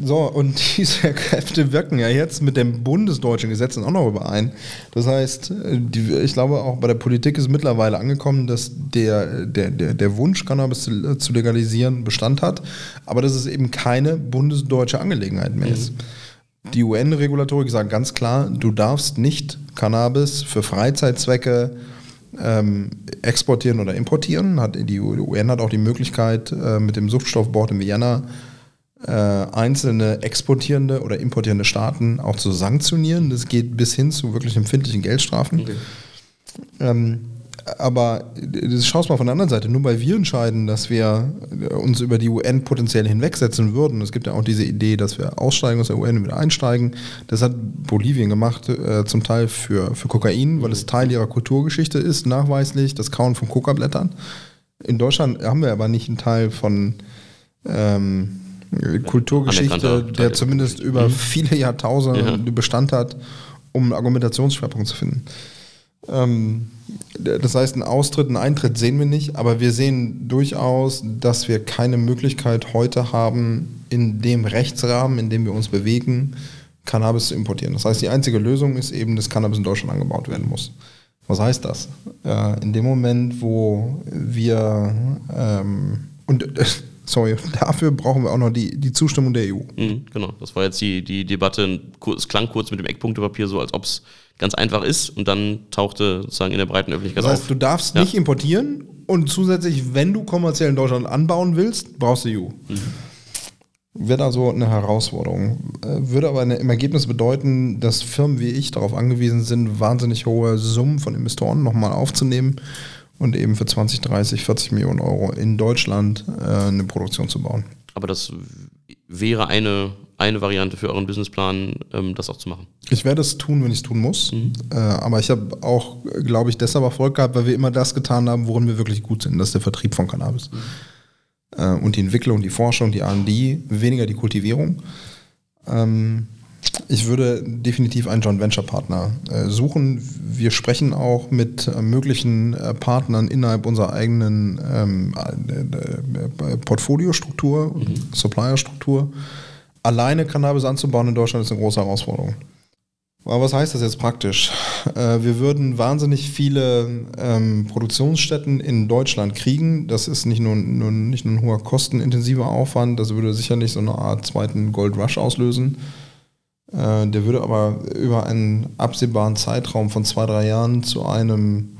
so, 0.00 0.18
und 0.30 0.60
diese 0.76 1.12
Kräfte 1.12 1.72
wirken 1.72 1.98
ja 1.98 2.08
jetzt 2.08 2.42
mit 2.42 2.56
dem 2.56 2.82
bundesdeutschen 2.82 3.50
Gesetz 3.50 3.76
auch 3.78 3.90
noch 3.90 4.08
überein. 4.08 4.52
Das 4.92 5.06
heißt, 5.06 5.52
die, 5.64 6.12
ich 6.14 6.32
glaube, 6.32 6.60
auch 6.60 6.78
bei 6.78 6.88
der 6.88 6.94
Politik 6.94 7.38
ist 7.38 7.48
mittlerweile 7.48 7.98
angekommen, 7.98 8.46
dass 8.46 8.70
der, 8.74 9.46
der, 9.46 9.70
der, 9.70 9.94
der 9.94 10.16
Wunsch, 10.16 10.44
Cannabis 10.44 10.82
zu, 10.82 11.16
zu, 11.16 11.32
legalisieren, 11.32 12.04
Bestand 12.04 12.42
hat, 12.42 12.62
aber 13.06 13.22
dass 13.22 13.32
es 13.32 13.46
eben 13.46 13.70
keine 13.70 14.16
bundesdeutsche 14.16 15.00
Angelegenheit 15.00 15.54
mehr 15.54 15.68
ist. 15.68 15.92
Die 16.74 16.84
UN-Regulatorik 16.84 17.70
sagt 17.70 17.90
ganz 17.90 18.14
klar, 18.14 18.48
du 18.48 18.70
darfst 18.70 19.18
nicht 19.18 19.58
Cannabis 19.74 20.42
für 20.42 20.62
Freizeitzwecke 20.62 21.76
ähm, 22.40 22.90
exportieren 23.22 23.80
oder 23.80 23.94
importieren. 23.94 24.60
Hat, 24.60 24.76
die 24.78 25.00
UN 25.00 25.50
hat 25.50 25.60
auch 25.60 25.70
die 25.70 25.78
Möglichkeit, 25.78 26.52
äh, 26.52 26.78
mit 26.78 26.96
dem 26.96 27.10
Suchtstoffboard 27.10 27.72
in 27.72 27.80
Vienna 27.80 28.22
äh, 29.06 29.10
einzelne 29.10 30.22
exportierende 30.22 31.02
oder 31.02 31.18
importierende 31.18 31.64
Staaten 31.64 32.20
auch 32.20 32.36
zu 32.36 32.52
sanktionieren. 32.52 33.30
Das 33.30 33.46
geht 33.46 33.76
bis 33.76 33.94
hin 33.94 34.10
zu 34.10 34.32
wirklich 34.32 34.56
empfindlichen 34.56 35.02
Geldstrafen. 35.02 35.60
Okay. 35.60 35.74
Ähm, 36.80 37.20
aber 37.78 38.32
das 38.36 38.86
schaust 38.86 39.08
mal 39.08 39.16
von 39.16 39.26
der 39.26 39.32
anderen 39.32 39.48
Seite. 39.48 39.68
Nur 39.68 39.84
weil 39.84 40.00
wir 40.00 40.16
entscheiden, 40.16 40.66
dass 40.66 40.90
wir 40.90 41.32
uns 41.76 42.00
über 42.00 42.18
die 42.18 42.28
UN 42.28 42.64
potenziell 42.64 43.06
hinwegsetzen 43.06 43.74
würden, 43.74 44.00
es 44.00 44.12
gibt 44.12 44.26
ja 44.26 44.32
auch 44.32 44.44
diese 44.44 44.64
Idee, 44.64 44.96
dass 44.96 45.18
wir 45.18 45.40
aussteigen 45.40 45.80
aus 45.80 45.86
der 45.86 45.98
UN 45.98 46.18
und 46.18 46.24
wieder 46.24 46.36
einsteigen. 46.36 46.96
Das 47.28 47.42
hat 47.42 47.54
Bolivien 47.56 48.28
gemacht, 48.28 48.68
äh, 48.68 49.04
zum 49.04 49.22
Teil 49.22 49.48
für, 49.48 49.94
für 49.94 50.08
Kokain, 50.08 50.62
weil 50.62 50.72
es 50.72 50.86
Teil 50.86 51.10
ihrer 51.10 51.26
Kulturgeschichte 51.26 51.98
ist, 51.98 52.26
nachweislich, 52.26 52.94
das 52.94 53.10
Kauen 53.10 53.34
von 53.34 53.48
Coca-Blättern. 53.48 54.14
In 54.84 54.98
Deutschland 54.98 55.42
haben 55.42 55.62
wir 55.62 55.72
aber 55.72 55.88
nicht 55.88 56.08
einen 56.08 56.18
Teil 56.18 56.50
von 56.50 56.96
ähm, 57.64 58.40
Kulturgeschichte, 59.06 60.04
der 60.04 60.32
zumindest 60.32 60.80
über 60.80 61.08
mhm. 61.08 61.12
viele 61.12 61.56
Jahrtausende 61.56 62.20
ja. 62.44 62.52
Bestand 62.52 62.92
hat, 62.92 63.16
um 63.72 63.84
einen 63.84 63.92
Argumentationsschwerpunkt 63.92 64.88
zu 64.88 64.96
finden. 64.96 65.24
Ähm, 66.08 66.70
das 67.18 67.54
heißt, 67.54 67.74
einen 67.74 67.82
Austritt, 67.82 68.26
einen 68.26 68.36
Eintritt 68.36 68.76
sehen 68.76 68.98
wir 68.98 69.06
nicht, 69.06 69.36
aber 69.36 69.60
wir 69.60 69.72
sehen 69.72 70.28
durchaus, 70.28 71.02
dass 71.20 71.48
wir 71.48 71.64
keine 71.64 71.96
Möglichkeit 71.96 72.72
heute 72.74 73.12
haben, 73.12 73.84
in 73.88 74.20
dem 74.20 74.44
Rechtsrahmen, 74.44 75.18
in 75.18 75.30
dem 75.30 75.44
wir 75.44 75.52
uns 75.52 75.68
bewegen, 75.68 76.34
Cannabis 76.84 77.28
zu 77.28 77.34
importieren. 77.34 77.74
Das 77.74 77.84
heißt, 77.84 78.02
die 78.02 78.08
einzige 78.08 78.38
Lösung 78.38 78.76
ist 78.76 78.90
eben, 78.90 79.14
dass 79.14 79.30
Cannabis 79.30 79.58
in 79.58 79.64
Deutschland 79.64 79.92
angebaut 79.92 80.28
werden 80.28 80.48
muss. 80.48 80.72
Was 81.28 81.38
heißt 81.38 81.64
das? 81.64 81.88
Äh, 82.24 82.60
in 82.62 82.72
dem 82.72 82.84
Moment, 82.84 83.40
wo 83.40 84.02
wir 84.06 84.92
ähm, 85.34 86.08
und 86.26 86.48
sorry, 87.12 87.36
dafür 87.60 87.90
brauchen 87.90 88.24
wir 88.24 88.30
auch 88.30 88.38
noch 88.38 88.50
die, 88.50 88.78
die 88.78 88.92
Zustimmung 88.92 89.32
der 89.32 89.54
EU. 89.54 89.60
Mhm, 89.76 90.06
genau, 90.12 90.32
das 90.40 90.56
war 90.56 90.64
jetzt 90.64 90.80
die, 90.80 91.04
die 91.04 91.24
Debatte. 91.24 91.80
Es 92.16 92.28
klang 92.28 92.48
kurz 92.48 92.70
mit 92.70 92.80
dem 92.80 92.86
Eckpunktepapier 92.86 93.46
so, 93.46 93.60
als 93.60 93.72
ob 93.74 93.84
es 93.84 94.02
ganz 94.38 94.54
einfach 94.54 94.82
ist 94.82 95.10
und 95.10 95.28
dann 95.28 95.66
tauchte 95.70 96.22
sozusagen 96.22 96.52
in 96.52 96.58
der 96.58 96.66
breiten 96.66 96.92
Öffentlichkeit 96.92 97.22
das 97.22 97.30
heißt, 97.30 97.42
auf. 97.42 97.48
Du 97.48 97.54
darfst 97.54 97.94
ja. 97.94 98.00
nicht 98.00 98.14
importieren 98.14 98.84
und 99.06 99.28
zusätzlich, 99.28 99.94
wenn 99.94 100.12
du 100.12 100.24
kommerziell 100.24 100.70
in 100.70 100.76
Deutschland 100.76 101.06
anbauen 101.06 101.56
willst, 101.56 101.98
brauchst 101.98 102.24
du 102.24 102.30
EU. 102.30 102.48
Mhm. 102.48 102.80
Wird 103.94 104.22
also 104.22 104.50
eine 104.50 104.70
Herausforderung. 104.70 105.74
Äh, 105.84 106.08
würde 106.08 106.28
aber 106.28 106.42
im 106.42 106.70
Ergebnis 106.70 107.06
bedeuten, 107.06 107.78
dass 107.78 108.00
Firmen 108.00 108.40
wie 108.40 108.48
ich 108.48 108.70
darauf 108.70 108.94
angewiesen 108.94 109.44
sind, 109.44 109.80
wahnsinnig 109.80 110.24
hohe 110.24 110.56
Summen 110.56 110.98
von 110.98 111.14
Investoren 111.14 111.62
nochmal 111.62 111.92
aufzunehmen 111.92 112.56
und 113.22 113.36
eben 113.36 113.54
für 113.54 113.64
20, 113.64 114.00
30, 114.00 114.44
40 114.44 114.72
Millionen 114.72 115.00
Euro 115.00 115.30
in 115.32 115.56
Deutschland 115.56 116.24
äh, 116.40 116.42
eine 116.42 116.82
Produktion 116.82 117.28
zu 117.28 117.40
bauen. 117.40 117.64
Aber 117.94 118.08
das 118.08 118.32
wäre 119.06 119.46
eine, 119.46 119.92
eine 120.18 120.40
Variante 120.40 120.76
für 120.76 120.90
euren 120.90 121.06
Businessplan, 121.06 121.76
ähm, 121.92 122.16
das 122.16 122.28
auch 122.28 122.36
zu 122.36 122.48
machen. 122.48 122.66
Ich 122.90 123.04
werde 123.04 123.20
es 123.20 123.38
tun, 123.38 123.62
wenn 123.62 123.70
ich 123.70 123.78
es 123.78 123.82
tun 123.82 124.00
muss. 124.00 124.32
Mhm. 124.32 124.52
Äh, 124.72 124.76
aber 124.76 125.20
ich 125.20 125.30
habe 125.30 125.56
auch, 125.62 125.98
glaube 126.24 126.50
ich, 126.50 126.58
deshalb 126.58 126.84
Erfolg 126.84 127.14
gehabt, 127.14 127.36
weil 127.36 127.46
wir 127.46 127.54
immer 127.54 127.70
das 127.70 127.94
getan 127.94 128.28
haben, 128.28 128.48
worin 128.48 128.66
wir 128.66 128.76
wirklich 128.76 129.04
gut 129.04 129.22
sind. 129.22 129.38
Das 129.38 129.48
ist 129.48 129.54
der 129.54 129.60
Vertrieb 129.60 129.94
von 129.94 130.08
Cannabis. 130.08 130.50
Mhm. 130.50 130.58
Äh, 131.62 131.74
und 131.74 131.94
die 131.94 132.00
Entwicklung, 132.00 132.42
die 132.42 132.50
Forschung, 132.50 132.90
die 132.90 133.00
R&D, 133.00 133.62
weniger 133.68 134.06
die 134.06 134.14
Kultivierung. 134.14 134.82
Ähm, 135.68 136.26
ich 136.88 137.06
würde 137.06 137.42
definitiv 137.42 138.06
einen 138.06 138.22
Joint 138.22 138.40
Venture 138.40 138.64
Partner 138.64 139.10
äh, 139.30 139.48
suchen. 139.48 140.00
Wir 140.22 140.50
sprechen 140.50 140.92
auch 140.92 141.30
mit 141.30 141.66
äh, 141.66 141.82
möglichen 141.82 142.54
äh, 142.54 142.74
Partnern 142.74 143.28
innerhalb 143.28 143.66
unserer 143.66 143.92
eigenen 143.92 144.60
ähm, 144.72 145.14
äh, 145.48 146.56
Portfoliostruktur, 146.58 147.74
mhm. 147.74 147.94
Supplierstruktur. 148.12 149.12
Alleine 149.82 150.24
Cannabis 150.24 150.64
anzubauen 150.64 151.08
in 151.08 151.14
Deutschland 151.14 151.44
ist 151.44 151.50
eine 151.50 151.60
große 151.60 151.80
Herausforderung. 151.80 152.34
Aber 153.24 153.40
was 153.40 153.52
heißt 153.52 153.74
das 153.74 153.82
jetzt 153.82 154.00
praktisch? 154.00 154.50
Wir 154.94 155.38
würden 155.38 155.78
wahnsinnig 155.78 156.28
viele 156.28 157.06
ähm, 157.16 157.68
Produktionsstätten 157.68 158.58
in 158.58 158.88
Deutschland 158.88 159.36
kriegen. 159.36 159.86
Das 159.86 160.08
ist 160.08 160.26
nicht 160.26 160.40
nur, 160.40 160.56
nur, 160.56 160.90
nicht 160.90 161.24
nur 161.24 161.34
ein 161.34 161.42
hoher 161.42 161.62
kostenintensiver 161.62 162.46
Aufwand, 162.46 162.98
das 162.98 163.14
würde 163.14 163.32
sicherlich 163.32 163.72
so 163.72 163.78
eine 163.78 163.96
Art 163.96 164.26
zweiten 164.26 164.72
Gold 164.72 164.96
Rush 164.96 165.18
auslösen 165.18 165.76
der 166.72 167.24
würde 167.24 167.42
aber 167.42 167.80
über 167.94 168.26
einen 168.26 168.70
absehbaren 168.78 169.36
Zeitraum 169.36 169.90
von 169.90 170.04
zwei, 170.06 170.24
drei 170.24 170.46
Jahren 170.46 170.82
zu 170.82 171.04
einem 171.04 171.76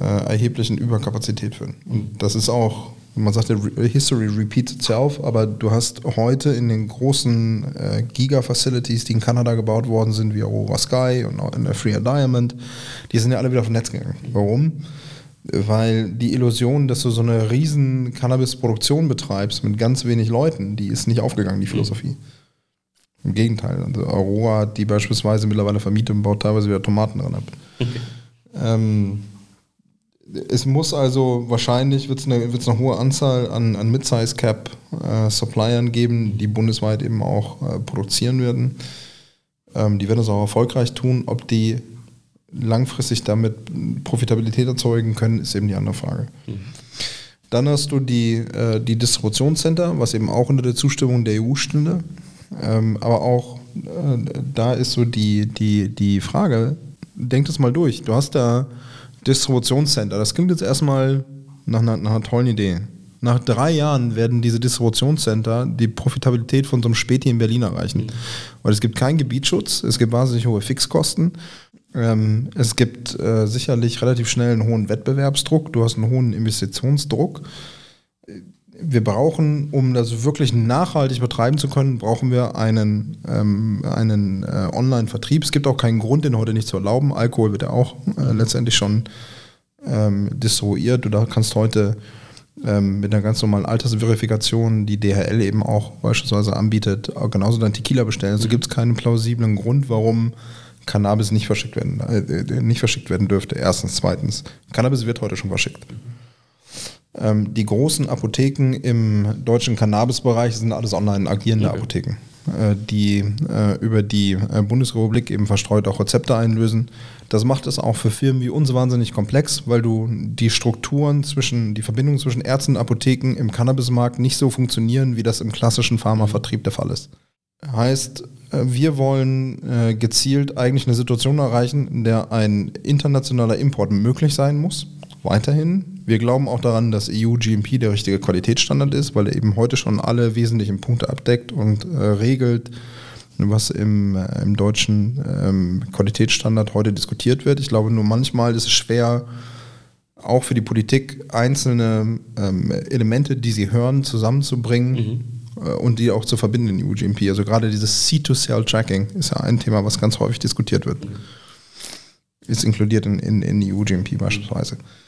äh, 0.00 0.04
erheblichen 0.04 0.78
Überkapazität 0.78 1.54
führen. 1.54 1.76
Und 1.86 2.22
das 2.22 2.34
ist 2.34 2.48
auch, 2.48 2.92
man 3.14 3.32
sagt 3.32 3.52
History 3.76 4.26
repeats 4.26 4.72
itself, 4.72 5.18
aber 5.24 5.46
du 5.46 5.70
hast 5.70 6.02
heute 6.16 6.50
in 6.50 6.68
den 6.68 6.88
großen 6.88 7.74
äh, 7.74 8.02
Giga-Facilities, 8.12 9.04
die 9.04 9.14
in 9.14 9.20
Kanada 9.20 9.54
gebaut 9.54 9.88
worden 9.88 10.12
sind, 10.12 10.34
wie 10.34 10.42
Aurora 10.42 10.78
Sky 10.78 11.24
und 11.24 11.40
in 11.56 11.64
der 11.64 11.74
Freer 11.74 12.00
Diamond, 12.00 12.54
die 13.10 13.18
sind 13.18 13.32
ja 13.32 13.38
alle 13.38 13.50
wieder 13.50 13.64
vom 13.64 13.72
Netz 13.72 13.90
gegangen. 13.90 14.14
Warum? 14.32 14.84
Weil 15.42 16.10
die 16.10 16.34
Illusion, 16.34 16.86
dass 16.86 17.02
du 17.02 17.10
so 17.10 17.22
eine 17.22 17.50
riesen 17.50 18.12
Cannabis-Produktion 18.12 19.08
betreibst 19.08 19.64
mit 19.64 19.78
ganz 19.78 20.04
wenig 20.04 20.28
Leuten, 20.28 20.76
die 20.76 20.88
ist 20.88 21.08
nicht 21.08 21.20
aufgegangen, 21.20 21.60
die 21.60 21.66
Philosophie. 21.66 22.16
Im 23.24 23.34
Gegenteil. 23.34 23.82
Also 23.82 24.06
Aurora, 24.06 24.66
die 24.66 24.84
beispielsweise 24.84 25.46
mittlerweile 25.46 25.80
vermietet 25.80 26.14
und 26.14 26.22
baut 26.22 26.42
teilweise 26.42 26.68
wieder 26.68 26.82
Tomaten 26.82 27.18
dran 27.18 27.34
ab. 27.34 27.42
Okay. 27.80 28.00
Ähm, 28.54 29.24
es 30.48 30.66
muss 30.66 30.92
also 30.92 31.46
wahrscheinlich 31.48 32.08
wird 32.08 32.20
es 32.20 32.26
eine, 32.26 32.52
wird's 32.52 32.68
eine 32.68 32.78
hohe 32.78 32.98
Anzahl 32.98 33.50
an, 33.50 33.76
an 33.76 33.90
Mid-Size-Cap-Suppliern 33.90 35.86
äh, 35.86 35.90
geben, 35.90 36.38
die 36.38 36.46
bundesweit 36.46 37.02
eben 37.02 37.22
auch 37.22 37.62
äh, 37.62 37.80
produzieren 37.80 38.40
werden. 38.40 38.76
Ähm, 39.74 39.98
die 39.98 40.08
werden 40.08 40.18
das 40.18 40.28
auch 40.28 40.42
erfolgreich 40.42 40.92
tun. 40.92 41.24
Ob 41.26 41.48
die 41.48 41.78
langfristig 42.52 43.24
damit 43.24 44.04
Profitabilität 44.04 44.66
erzeugen 44.68 45.14
können, 45.14 45.40
ist 45.40 45.54
eben 45.54 45.68
die 45.68 45.74
andere 45.74 45.94
Frage. 45.94 46.26
Mhm. 46.46 46.60
Dann 47.50 47.68
hast 47.68 47.92
du 47.92 48.00
die, 48.00 48.34
äh, 48.34 48.80
die 48.80 48.96
Distributionscenter, 48.96 49.98
was 49.98 50.14
eben 50.14 50.28
auch 50.28 50.50
unter 50.50 50.62
der 50.62 50.74
Zustimmung 50.74 51.24
der 51.24 51.42
EU 51.42 51.54
stünde. 51.54 52.04
Ähm, 52.60 52.96
aber 53.00 53.20
auch 53.20 53.58
äh, 53.76 54.40
da 54.54 54.72
ist 54.72 54.92
so 54.92 55.04
die, 55.04 55.46
die, 55.46 55.94
die 55.94 56.20
Frage, 56.20 56.76
denk 57.14 57.46
das 57.46 57.58
mal 57.58 57.72
durch. 57.72 58.02
Du 58.02 58.14
hast 58.14 58.34
da 58.34 58.66
Distributionscenter. 59.26 60.18
Das 60.18 60.34
klingt 60.34 60.50
jetzt 60.50 60.62
erstmal 60.62 61.24
nach 61.66 61.80
einer, 61.80 61.96
nach 61.96 62.10
einer 62.12 62.22
tollen 62.22 62.46
Idee. 62.46 62.80
Nach 63.20 63.40
drei 63.40 63.72
Jahren 63.72 64.14
werden 64.14 64.42
diese 64.42 64.60
Distributionscenter 64.60 65.66
die 65.66 65.88
Profitabilität 65.88 66.66
von 66.66 66.82
so 66.82 66.88
einem 66.88 66.94
Späti 66.94 67.28
in 67.28 67.38
Berlin 67.38 67.62
erreichen. 67.62 68.02
Mhm. 68.02 68.10
Weil 68.62 68.72
es 68.72 68.80
gibt 68.80 68.96
keinen 68.96 69.18
Gebietsschutz, 69.18 69.82
es 69.82 69.98
gibt 69.98 70.12
wahnsinnig 70.12 70.46
hohe 70.46 70.60
Fixkosten, 70.60 71.32
ähm, 71.94 72.50
es 72.54 72.76
gibt 72.76 73.18
äh, 73.18 73.46
sicherlich 73.46 74.00
relativ 74.02 74.28
schnell 74.28 74.52
einen 74.52 74.68
hohen 74.68 74.88
Wettbewerbsdruck, 74.88 75.72
du 75.72 75.82
hast 75.82 75.96
einen 75.96 76.10
hohen 76.10 76.32
Investitionsdruck. 76.32 77.42
Wir 78.80 79.02
brauchen, 79.02 79.68
um 79.72 79.92
das 79.92 80.24
wirklich 80.24 80.52
nachhaltig 80.52 81.20
betreiben 81.20 81.58
zu 81.58 81.68
können, 81.68 81.98
brauchen 81.98 82.30
wir 82.30 82.56
einen, 82.56 83.18
ähm, 83.28 83.82
einen 83.84 84.44
äh, 84.44 84.68
Online-Vertrieb. 84.72 85.42
Es 85.42 85.50
gibt 85.50 85.66
auch 85.66 85.76
keinen 85.76 85.98
Grund, 85.98 86.24
den 86.24 86.36
heute 86.36 86.54
nicht 86.54 86.68
zu 86.68 86.76
erlauben. 86.76 87.12
Alkohol 87.12 87.52
wird 87.52 87.62
ja 87.62 87.70
auch 87.70 87.96
äh, 88.16 88.32
letztendlich 88.32 88.76
schon 88.76 89.04
ähm, 89.84 90.30
distribuiert. 90.32 91.04
Du 91.04 91.10
kannst 91.26 91.54
heute 91.56 91.96
ähm, 92.64 93.00
mit 93.00 93.12
einer 93.12 93.22
ganz 93.22 93.42
normalen 93.42 93.66
Altersverifikation, 93.66 94.86
die 94.86 94.98
DHL 94.98 95.40
eben 95.40 95.62
auch 95.62 95.90
beispielsweise 95.96 96.56
anbietet, 96.56 97.10
genauso 97.30 97.58
dein 97.58 97.72
Tequila 97.72 98.04
bestellen. 98.04 98.34
Also 98.34 98.48
gibt 98.48 98.66
es 98.66 98.70
keinen 98.70 98.94
plausiblen 98.94 99.56
Grund, 99.56 99.88
warum 99.88 100.32
Cannabis 100.86 101.30
nicht 101.30 101.46
verschickt 101.46 101.76
werden, 101.76 102.00
äh, 102.00 102.60
nicht 102.60 102.78
verschickt 102.78 103.10
werden 103.10 103.28
dürfte. 103.28 103.56
Erstens, 103.56 103.96
zweitens. 103.96 104.44
Cannabis 104.72 105.06
wird 105.06 105.20
heute 105.20 105.36
schon 105.36 105.50
verschickt. 105.50 105.86
Ähm, 107.20 107.54
die 107.54 107.66
großen 107.66 108.08
Apotheken 108.08 108.74
im 108.74 109.44
deutschen 109.44 109.76
Cannabis-Bereich 109.76 110.56
sind 110.56 110.72
alles 110.72 110.94
online 110.94 111.28
agierende 111.28 111.68
okay. 111.68 111.76
Apotheken, 111.76 112.16
äh, 112.46 112.76
die 112.76 113.24
äh, 113.48 113.76
über 113.80 114.02
die 114.02 114.32
äh, 114.32 114.62
Bundesrepublik 114.62 115.30
eben 115.30 115.46
verstreut 115.46 115.88
auch 115.88 116.00
Rezepte 116.00 116.36
einlösen. 116.36 116.90
Das 117.28 117.44
macht 117.44 117.66
es 117.66 117.78
auch 117.78 117.96
für 117.96 118.10
Firmen 118.10 118.40
wie 118.42 118.48
uns 118.48 118.72
wahnsinnig 118.72 119.12
komplex, 119.12 119.64
weil 119.66 119.82
du 119.82 120.08
die 120.10 120.50
Strukturen 120.50 121.24
zwischen, 121.24 121.74
die 121.74 121.82
Verbindung 121.82 122.18
zwischen 122.18 122.40
Ärzten 122.40 122.72
und 122.72 122.80
Apotheken 122.80 123.34
im 123.36 123.50
Cannabismarkt 123.50 124.18
nicht 124.18 124.36
so 124.36 124.48
funktionieren, 124.48 125.16
wie 125.16 125.22
das 125.22 125.40
im 125.40 125.52
klassischen 125.52 125.98
Pharmavertrieb 125.98 126.64
der 126.64 126.72
Fall 126.72 126.90
ist. 126.90 127.10
Heißt, 127.66 128.22
äh, 128.52 128.64
wir 128.64 128.96
wollen 128.96 129.62
äh, 129.68 129.94
gezielt 129.94 130.56
eigentlich 130.56 130.86
eine 130.86 130.94
Situation 130.94 131.38
erreichen, 131.38 131.88
in 131.88 132.04
der 132.04 132.32
ein 132.32 132.72
internationaler 132.82 133.56
Import 133.56 133.90
möglich 133.90 134.34
sein 134.34 134.58
muss. 134.58 134.86
Weiterhin. 135.22 136.00
Wir 136.06 136.18
glauben 136.18 136.48
auch 136.48 136.60
daran, 136.60 136.90
dass 136.90 137.10
EU-GMP 137.12 137.78
der 137.78 137.92
richtige 137.92 138.18
Qualitätsstandard 138.18 138.94
ist, 138.94 139.14
weil 139.14 139.26
er 139.26 139.36
eben 139.36 139.56
heute 139.56 139.76
schon 139.76 140.00
alle 140.00 140.36
wesentlichen 140.36 140.80
Punkte 140.80 141.08
abdeckt 141.08 141.52
und 141.52 141.84
äh, 141.84 141.96
regelt, 141.96 142.70
was 143.36 143.70
im, 143.70 144.16
äh, 144.16 144.42
im 144.42 144.56
deutschen 144.56 145.22
ähm, 145.26 145.82
Qualitätsstandard 145.92 146.74
heute 146.74 146.92
diskutiert 146.92 147.44
wird. 147.44 147.60
Ich 147.60 147.68
glaube 147.68 147.90
nur 147.90 148.04
manchmal 148.04 148.54
ist 148.54 148.66
es 148.66 148.72
schwer, 148.72 149.26
auch 150.16 150.44
für 150.44 150.54
die 150.54 150.60
Politik 150.60 151.24
einzelne 151.28 152.20
ähm, 152.36 152.70
Elemente, 152.70 153.36
die 153.36 153.52
sie 153.52 153.70
hören, 153.70 154.04
zusammenzubringen. 154.04 154.92
Mhm 154.92 155.38
äh, 155.64 155.70
und 155.70 155.98
die 155.98 156.10
auch 156.10 156.24
zu 156.24 156.36
verbinden 156.36 156.78
in 156.78 156.88
UGMP. 156.88 157.22
Also 157.28 157.44
gerade 157.44 157.70
dieses 157.70 158.06
C-to-Cell-Tracking 158.06 159.08
ist 159.18 159.30
ja 159.30 159.38
ein 159.38 159.58
Thema, 159.58 159.84
was 159.84 160.00
ganz 160.00 160.20
häufig 160.20 160.38
diskutiert 160.38 160.86
wird. 160.86 160.98
Ist 162.46 162.64
inkludiert 162.64 163.06
in, 163.06 163.18
in, 163.18 163.42
in 163.42 163.72
UGMP 163.72 164.16
beispielsweise. 164.16 164.76
Äh, 164.76 165.07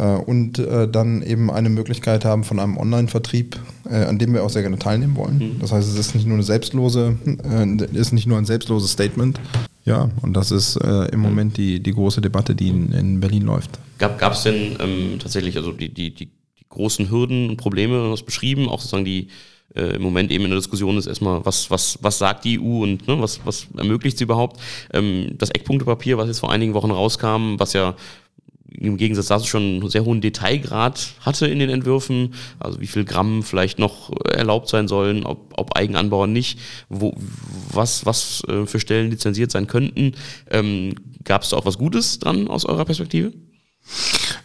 und 0.00 0.58
äh, 0.58 0.88
dann 0.88 1.22
eben 1.22 1.50
eine 1.50 1.68
Möglichkeit 1.68 2.24
haben 2.24 2.44
von 2.44 2.58
einem 2.58 2.76
Online-Vertrieb, 2.76 3.58
an 3.84 4.18
dem 4.18 4.32
wir 4.32 4.42
auch 4.42 4.50
sehr 4.50 4.62
gerne 4.62 4.78
teilnehmen 4.78 5.16
wollen. 5.16 5.38
Mhm. 5.38 5.58
Das 5.60 5.72
heißt, 5.72 5.88
es 5.88 5.98
ist 5.98 6.14
nicht 6.14 6.26
nur 6.26 6.34
eine 6.34 6.44
selbstlose, 6.44 7.16
ist 7.92 8.12
nicht 8.12 8.26
nur 8.26 8.38
ein 8.38 8.46
selbstloses 8.46 8.92
Statement. 8.92 9.38
Ja, 9.84 10.10
und 10.22 10.34
das 10.34 10.50
ist 10.50 10.76
im 10.76 11.20
Moment 11.20 11.56
die, 11.56 11.82
die 11.82 11.92
große 11.92 12.20
Debatte, 12.20 12.54
die 12.54 12.68
in, 12.68 12.92
in 12.92 13.20
Berlin 13.20 13.42
läuft. 13.42 13.78
Gab 13.98 14.32
es 14.32 14.44
denn 14.44 14.76
ähm, 14.80 15.18
tatsächlich, 15.18 15.56
also 15.56 15.72
die, 15.72 15.92
die, 15.92 16.14
die 16.14 16.30
großen 16.70 17.10
Hürden 17.10 17.50
und 17.50 17.56
Probleme 17.56 18.10
was 18.10 18.22
beschrieben, 18.22 18.68
auch 18.68 18.80
sozusagen 18.80 19.04
die 19.04 19.28
äh, 19.74 19.96
im 19.96 20.02
Moment 20.02 20.30
eben 20.30 20.44
in 20.44 20.50
der 20.50 20.58
Diskussion 20.58 20.98
ist 20.98 21.06
erstmal, 21.06 21.44
was, 21.44 21.70
was, 21.70 21.98
was 22.02 22.18
sagt 22.18 22.44
die 22.44 22.58
EU 22.58 22.82
und 22.82 23.06
ne, 23.06 23.20
was, 23.20 23.40
was 23.44 23.68
ermöglicht 23.76 24.18
sie 24.18 24.24
überhaupt. 24.24 24.60
Ähm, 24.92 25.34
das 25.38 25.50
Eckpunktepapier, 25.50 26.18
was 26.18 26.28
jetzt 26.28 26.40
vor 26.40 26.50
einigen 26.50 26.74
Wochen 26.74 26.90
rauskam, 26.90 27.54
was 27.58 27.72
ja 27.72 27.94
im 28.78 28.96
Gegensatz 28.96 29.26
dazu 29.26 29.46
schon 29.46 29.62
einen 29.62 29.88
sehr 29.88 30.04
hohen 30.04 30.20
Detailgrad 30.20 31.14
hatte 31.20 31.46
in 31.46 31.58
den 31.58 31.70
Entwürfen, 31.70 32.34
also 32.58 32.80
wie 32.80 32.86
viel 32.86 33.04
Gramm 33.04 33.42
vielleicht 33.42 33.78
noch 33.78 34.10
erlaubt 34.24 34.68
sein 34.68 34.88
sollen, 34.88 35.24
ob, 35.24 35.52
ob 35.56 35.76
Eigenanbauer 35.76 36.26
nicht, 36.26 36.58
wo, 36.88 37.14
was, 37.70 38.06
was 38.06 38.42
äh, 38.48 38.66
für 38.66 38.80
Stellen 38.80 39.10
lizenziert 39.10 39.50
sein 39.50 39.66
könnten. 39.66 40.12
Ähm, 40.50 40.94
Gab 41.24 41.42
es 41.42 41.50
da 41.50 41.56
auch 41.56 41.66
was 41.66 41.78
Gutes 41.78 42.18
dran 42.18 42.48
aus 42.48 42.64
eurer 42.64 42.84
Perspektive? 42.84 43.32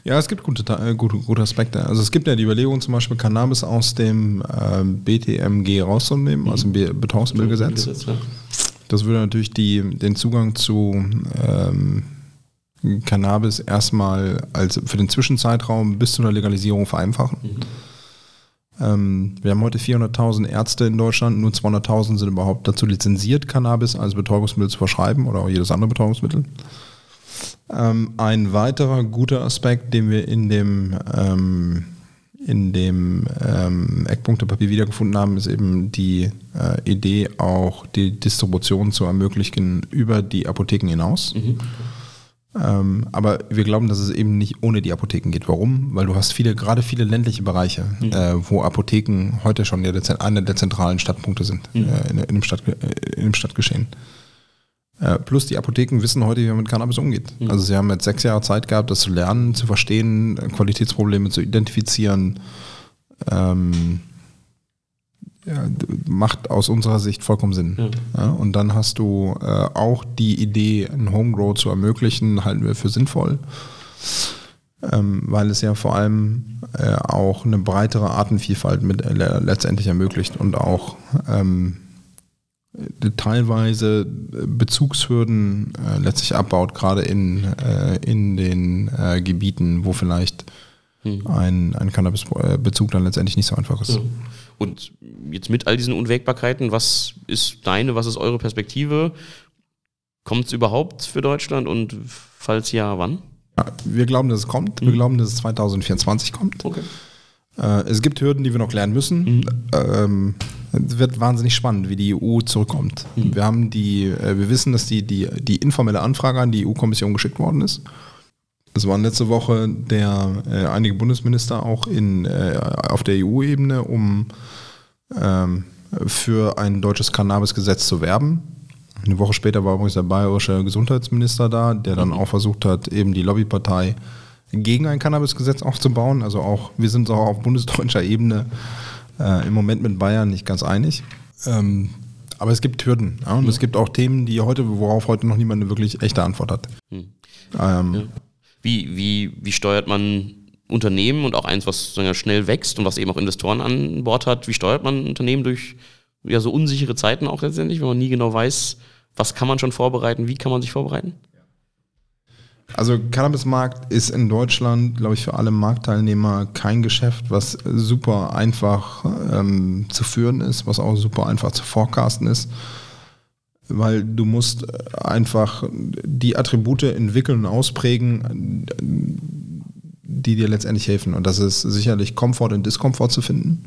Ja, 0.03 0.17
es 0.17 0.27
gibt 0.27 0.43
gute, 0.43 0.63
äh, 0.73 0.95
gute, 0.95 1.17
gute 1.17 1.41
Aspekte. 1.41 1.85
Also 1.85 2.01
es 2.01 2.11
gibt 2.11 2.27
ja 2.27 2.35
die 2.35 2.43
Überlegung, 2.43 2.81
zum 2.81 2.93
Beispiel 2.93 3.17
Cannabis 3.17 3.63
aus 3.63 3.93
dem 3.93 4.41
äh, 4.41 4.83
BTMG 4.83 5.81
rauszunehmen, 5.81 6.45
mhm. 6.45 6.51
also 6.51 6.69
dem 6.69 6.99
Betonmittelgesetz. 6.99 8.05
Ja. 8.05 8.15
Das 8.87 9.03
würde 9.03 9.19
natürlich 9.19 9.51
die, 9.51 9.81
den 9.81 10.15
Zugang 10.15 10.55
zu 10.55 10.95
ähm, 11.45 12.03
Cannabis 13.05 13.59
erstmal 13.59 14.47
als 14.53 14.79
für 14.85 14.97
den 14.97 15.09
Zwischenzeitraum 15.09 15.97
bis 15.97 16.13
zu 16.13 16.21
einer 16.21 16.31
Legalisierung 16.31 16.85
vereinfachen. 16.85 17.39
Mhm. 17.41 17.59
Ähm, 18.79 19.35
wir 19.41 19.51
haben 19.51 19.61
heute 19.61 19.79
400.000 19.79 20.47
Ärzte 20.47 20.85
in 20.85 20.97
Deutschland, 20.97 21.39
nur 21.39 21.51
200.000 21.51 22.17
sind 22.17 22.27
überhaupt 22.27 22.67
dazu 22.67 22.85
lizenziert, 22.85 23.47
Cannabis 23.47 23.95
als 23.95 24.13
Betäubungsmittel 24.13 24.69
zu 24.69 24.77
verschreiben 24.77 25.27
oder 25.27 25.39
auch 25.39 25.49
jedes 25.49 25.71
andere 25.71 25.89
Betäubungsmittel. 25.89 26.43
Ähm, 27.69 28.13
ein 28.17 28.53
weiterer 28.53 29.03
guter 29.03 29.41
Aspekt, 29.41 29.93
den 29.93 30.09
wir 30.09 30.27
in 30.27 30.49
dem, 30.49 30.97
ähm, 31.13 31.85
in 32.45 32.71
dem 32.71 33.25
ähm, 33.45 34.05
Eckpunktepapier 34.07 34.69
wiedergefunden 34.69 35.17
haben, 35.17 35.37
ist 35.37 35.47
eben 35.47 35.91
die 35.91 36.29
äh, 36.53 36.89
Idee, 36.89 37.29
auch 37.39 37.85
die 37.87 38.19
Distribution 38.19 38.91
zu 38.91 39.05
ermöglichen 39.05 39.85
über 39.89 40.21
die 40.21 40.47
Apotheken 40.47 40.87
hinaus. 40.87 41.33
Mhm. 41.33 41.57
Ähm, 42.63 43.07
aber 43.11 43.39
wir 43.49 43.63
glauben, 43.63 43.87
dass 43.87 43.99
es 43.99 44.09
eben 44.09 44.37
nicht 44.37 44.55
ohne 44.61 44.81
die 44.81 44.91
Apotheken 44.91 45.31
geht. 45.31 45.47
Warum? 45.47 45.93
Weil 45.93 46.05
du 46.05 46.15
hast 46.15 46.33
viele, 46.33 46.55
gerade 46.55 46.81
viele 46.81 47.03
ländliche 47.03 47.43
Bereiche, 47.43 47.85
mhm. 47.99 48.11
äh, 48.11 48.49
wo 48.49 48.61
Apotheken 48.61 49.39
heute 49.43 49.65
schon 49.65 49.83
der, 49.83 50.21
einer 50.21 50.41
der 50.41 50.55
zentralen 50.55 50.99
Stadtpunkte 50.99 51.43
sind 51.43 51.69
mhm. 51.73 51.89
äh, 51.89 52.09
in, 52.09 52.17
in, 52.17 52.27
dem 52.27 52.43
Stadt, 52.43 52.63
äh, 52.67 53.15
in 53.15 53.23
dem 53.23 53.33
Stadtgeschehen. 53.33 53.87
Äh, 54.99 55.19
plus 55.19 55.45
die 55.45 55.57
Apotheken 55.57 56.01
wissen 56.01 56.23
heute, 56.25 56.41
wie 56.41 56.47
man 56.47 56.57
mit 56.57 56.69
Cannabis 56.69 56.97
umgeht. 56.97 57.33
Mhm. 57.39 57.51
Also 57.51 57.63
sie 57.63 57.75
haben 57.75 57.89
jetzt 57.91 58.05
sechs 58.05 58.23
Jahre 58.23 58.41
Zeit 58.41 58.67
gehabt, 58.67 58.89
das 58.89 59.01
zu 59.01 59.11
lernen, 59.11 59.53
zu 59.53 59.67
verstehen, 59.67 60.35
Qualitätsprobleme 60.55 61.29
zu 61.29 61.41
identifizieren. 61.41 62.39
Ähm, 63.29 63.99
ja, 65.47 65.69
macht 66.07 66.51
aus 66.51 66.67
unserer 66.67 66.99
Sicht 66.99 67.23
vollkommen 67.23 67.53
Sinn. 67.53 67.75
Ja. 67.77 68.21
Ja, 68.21 68.29
und 68.31 68.51
dann 68.53 68.73
hast 68.73 68.99
du 68.99 69.35
äh, 69.41 69.45
auch 69.45 70.03
die 70.03 70.41
Idee, 70.41 70.87
ein 70.91 71.11
Homegrow 71.11 71.55
zu 71.55 71.69
ermöglichen, 71.69 72.43
halten 72.43 72.65
wir 72.65 72.75
für 72.75 72.89
sinnvoll. 72.89 73.39
Ähm, 74.91 75.23
weil 75.25 75.49
es 75.49 75.61
ja 75.61 75.73
vor 75.73 75.95
allem 75.95 76.59
äh, 76.73 76.93
auch 76.95 77.45
eine 77.45 77.57
breitere 77.57 78.11
Artenvielfalt 78.11 78.83
mit, 78.83 79.03
äh, 79.03 79.39
letztendlich 79.39 79.87
ermöglicht 79.87 80.37
und 80.37 80.55
auch 80.55 80.97
ähm, 81.27 81.77
äh, 82.73 83.09
teilweise 83.15 84.01
äh, 84.01 84.45
Bezugshürden 84.45 85.73
äh, 85.75 85.97
letztlich 85.99 86.35
abbaut, 86.35 86.75
gerade 86.75 87.01
in, 87.01 87.45
äh, 87.45 87.95
in 88.05 88.37
den 88.37 88.91
Gebieten, 89.23 89.85
wo 89.85 89.93
vielleicht 89.93 90.45
Hm. 91.03 91.27
ein, 91.27 91.75
ein 91.75 91.91
Cannabis-Bezug 91.91 92.91
dann 92.91 93.03
letztendlich 93.03 93.37
nicht 93.37 93.45
so 93.45 93.55
einfach 93.55 93.81
ist. 93.81 93.99
Und 94.57 94.91
jetzt 95.31 95.49
mit 95.49 95.67
all 95.67 95.77
diesen 95.77 95.93
Unwägbarkeiten, 95.93 96.71
was 96.71 97.13
ist 97.27 97.65
deine, 97.65 97.95
was 97.95 98.05
ist 98.05 98.17
eure 98.17 98.37
Perspektive? 98.37 99.11
Kommt 100.23 100.47
es 100.47 100.53
überhaupt 100.53 101.03
für 101.03 101.21
Deutschland 101.21 101.67
und 101.67 101.95
falls 102.05 102.71
ja, 102.71 102.97
wann? 102.97 103.19
Ja, 103.57 103.65
wir 103.85 104.05
glauben, 104.05 104.29
dass 104.29 104.39
es 104.39 104.47
kommt. 104.47 104.81
Wir 104.81 104.91
glauben, 104.91 105.17
dass 105.17 105.29
es 105.29 105.35
2024 105.37 106.31
kommt. 106.31 106.65
Okay. 106.65 106.81
Äh, 107.57 107.81
es 107.89 108.01
gibt 108.01 108.21
Hürden, 108.21 108.43
die 108.43 108.51
wir 108.51 108.59
noch 108.59 108.69
klären 108.69 108.93
müssen. 108.93 109.45
Ähm, 109.73 110.35
es 110.73 110.97
wird 110.97 111.19
wahnsinnig 111.19 111.55
spannend, 111.55 111.89
wie 111.89 111.95
die 111.95 112.13
EU 112.13 112.41
zurückkommt. 112.41 113.05
Wir 113.15 113.43
haben 113.43 113.69
die, 113.69 114.05
äh, 114.05 114.37
wir 114.37 114.49
wissen, 114.49 114.73
dass 114.73 114.85
die, 114.85 115.01
die, 115.01 115.27
die 115.39 115.57
informelle 115.57 116.01
Anfrage 116.01 116.39
an 116.39 116.51
die 116.51 116.65
EU-Kommission 116.65 117.13
geschickt 117.13 117.39
worden 117.39 117.61
ist. 117.61 117.81
Es 118.77 118.87
waren 118.87 119.01
letzte 119.01 119.27
Woche 119.27 119.67
der, 119.67 120.43
äh, 120.49 120.65
einige 120.67 120.93
Bundesminister 120.93 121.63
auch 121.63 121.87
in, 121.87 122.25
äh, 122.25 122.59
auf 122.89 123.03
der 123.03 123.15
EU-Ebene, 123.25 123.83
um 123.83 124.27
ähm, 125.19 125.65
für 126.05 126.57
ein 126.57 126.81
deutsches 126.81 127.11
Cannabis-Gesetz 127.11 127.87
zu 127.87 128.01
werben. 128.01 128.43
Eine 129.05 129.17
Woche 129.19 129.33
später 129.33 129.65
war 129.65 129.73
übrigens 129.73 129.93
der 129.93 130.03
bayerische 130.03 130.63
Gesundheitsminister 130.63 131.49
da, 131.49 131.73
der 131.73 131.95
dann 131.95 132.13
auch 132.13 132.27
versucht 132.27 132.65
hat, 132.65 132.87
eben 132.89 133.13
die 133.13 133.23
Lobbypartei 133.23 133.95
gegen 134.51 134.85
ein 134.87 134.99
Cannabis-Gesetz 134.99 135.61
aufzubauen. 135.61 136.21
Also 136.21 136.41
auch, 136.41 136.71
wir 136.77 136.89
sind 136.89 137.09
auch 137.09 137.27
auf 137.27 137.41
bundesdeutscher 137.41 138.03
Ebene 138.03 138.45
äh, 139.19 139.47
im 139.47 139.53
Moment 139.53 139.81
mit 139.81 139.97
Bayern 139.97 140.29
nicht 140.29 140.45
ganz 140.45 140.61
einig. 140.63 141.03
Ähm, 141.45 141.89
aber 142.39 142.51
es 142.51 142.61
gibt 142.61 142.85
Hürden. 142.85 143.19
Ja, 143.25 143.33
und 143.33 143.47
es 143.47 143.59
gibt 143.59 143.75
auch 143.75 143.89
Themen, 143.89 144.25
die 144.25 144.39
heute, 144.41 144.67
worauf 144.67 145.07
heute 145.07 145.25
noch 145.25 145.37
niemand 145.37 145.61
eine 145.61 145.69
wirklich 145.69 146.01
echte 146.01 146.23
Antwort 146.23 146.51
hat. 146.51 146.67
Ähm, 147.59 148.09
Wie, 148.67 148.97
wie, 148.97 149.31
wie 149.41 149.53
steuert 149.53 149.87
man 149.87 150.33
Unternehmen 150.67 151.23
und 151.23 151.35
auch 151.35 151.45
eins, 151.45 151.65
was 151.65 151.97
schnell 152.11 152.47
wächst 152.47 152.77
und 152.77 152.83
was 152.83 152.97
eben 152.97 153.09
auch 153.09 153.15
Investoren 153.15 153.61
an 153.61 154.03
Bord 154.03 154.27
hat, 154.27 154.49
wie 154.49 154.53
steuert 154.53 154.83
man 154.83 155.07
Unternehmen 155.07 155.45
durch 155.45 155.77
ja, 156.23 156.41
so 156.41 156.51
unsichere 156.51 156.93
Zeiten 156.93 157.27
auch 157.27 157.41
letztendlich, 157.41 157.79
wenn 157.79 157.87
man 157.87 157.97
nie 157.97 158.09
genau 158.09 158.33
weiß, 158.33 158.75
was 159.15 159.35
kann 159.35 159.47
man 159.47 159.57
schon 159.57 159.71
vorbereiten, 159.71 160.27
wie 160.27 160.35
kann 160.35 160.51
man 160.51 160.61
sich 160.61 160.73
vorbereiten? 160.73 161.13
Also 162.73 162.99
Cannabismarkt 163.11 163.93
ist 163.93 164.09
in 164.09 164.27
Deutschland, 164.27 164.97
glaube 164.97 165.13
ich, 165.13 165.23
für 165.23 165.35
alle 165.35 165.51
Marktteilnehmer 165.51 166.47
kein 166.47 166.83
Geschäft, 166.83 167.29
was 167.29 167.57
super 167.63 168.35
einfach 168.35 169.05
ähm, 169.31 169.85
zu 169.89 170.03
führen 170.03 170.41
ist, 170.41 170.67
was 170.67 170.77
auch 170.77 170.97
super 170.97 171.27
einfach 171.27 171.53
zu 171.53 171.63
forecasten 171.63 172.27
ist, 172.27 172.51
weil 173.69 174.03
du 174.03 174.25
musst 174.25 174.65
einfach 174.97 175.63
die 175.71 176.37
Attribute 176.37 176.83
entwickeln 176.83 177.39
und 177.39 177.45
ausprägen, 177.45 178.65
die 180.03 180.35
dir 180.35 180.47
letztendlich 180.47 180.87
helfen. 180.87 181.13
Und 181.13 181.27
das 181.27 181.39
ist 181.39 181.61
sicherlich 181.61 182.15
Komfort 182.15 182.53
und 182.53 182.65
Diskomfort 182.65 183.09
zu 183.09 183.21
finden 183.21 183.63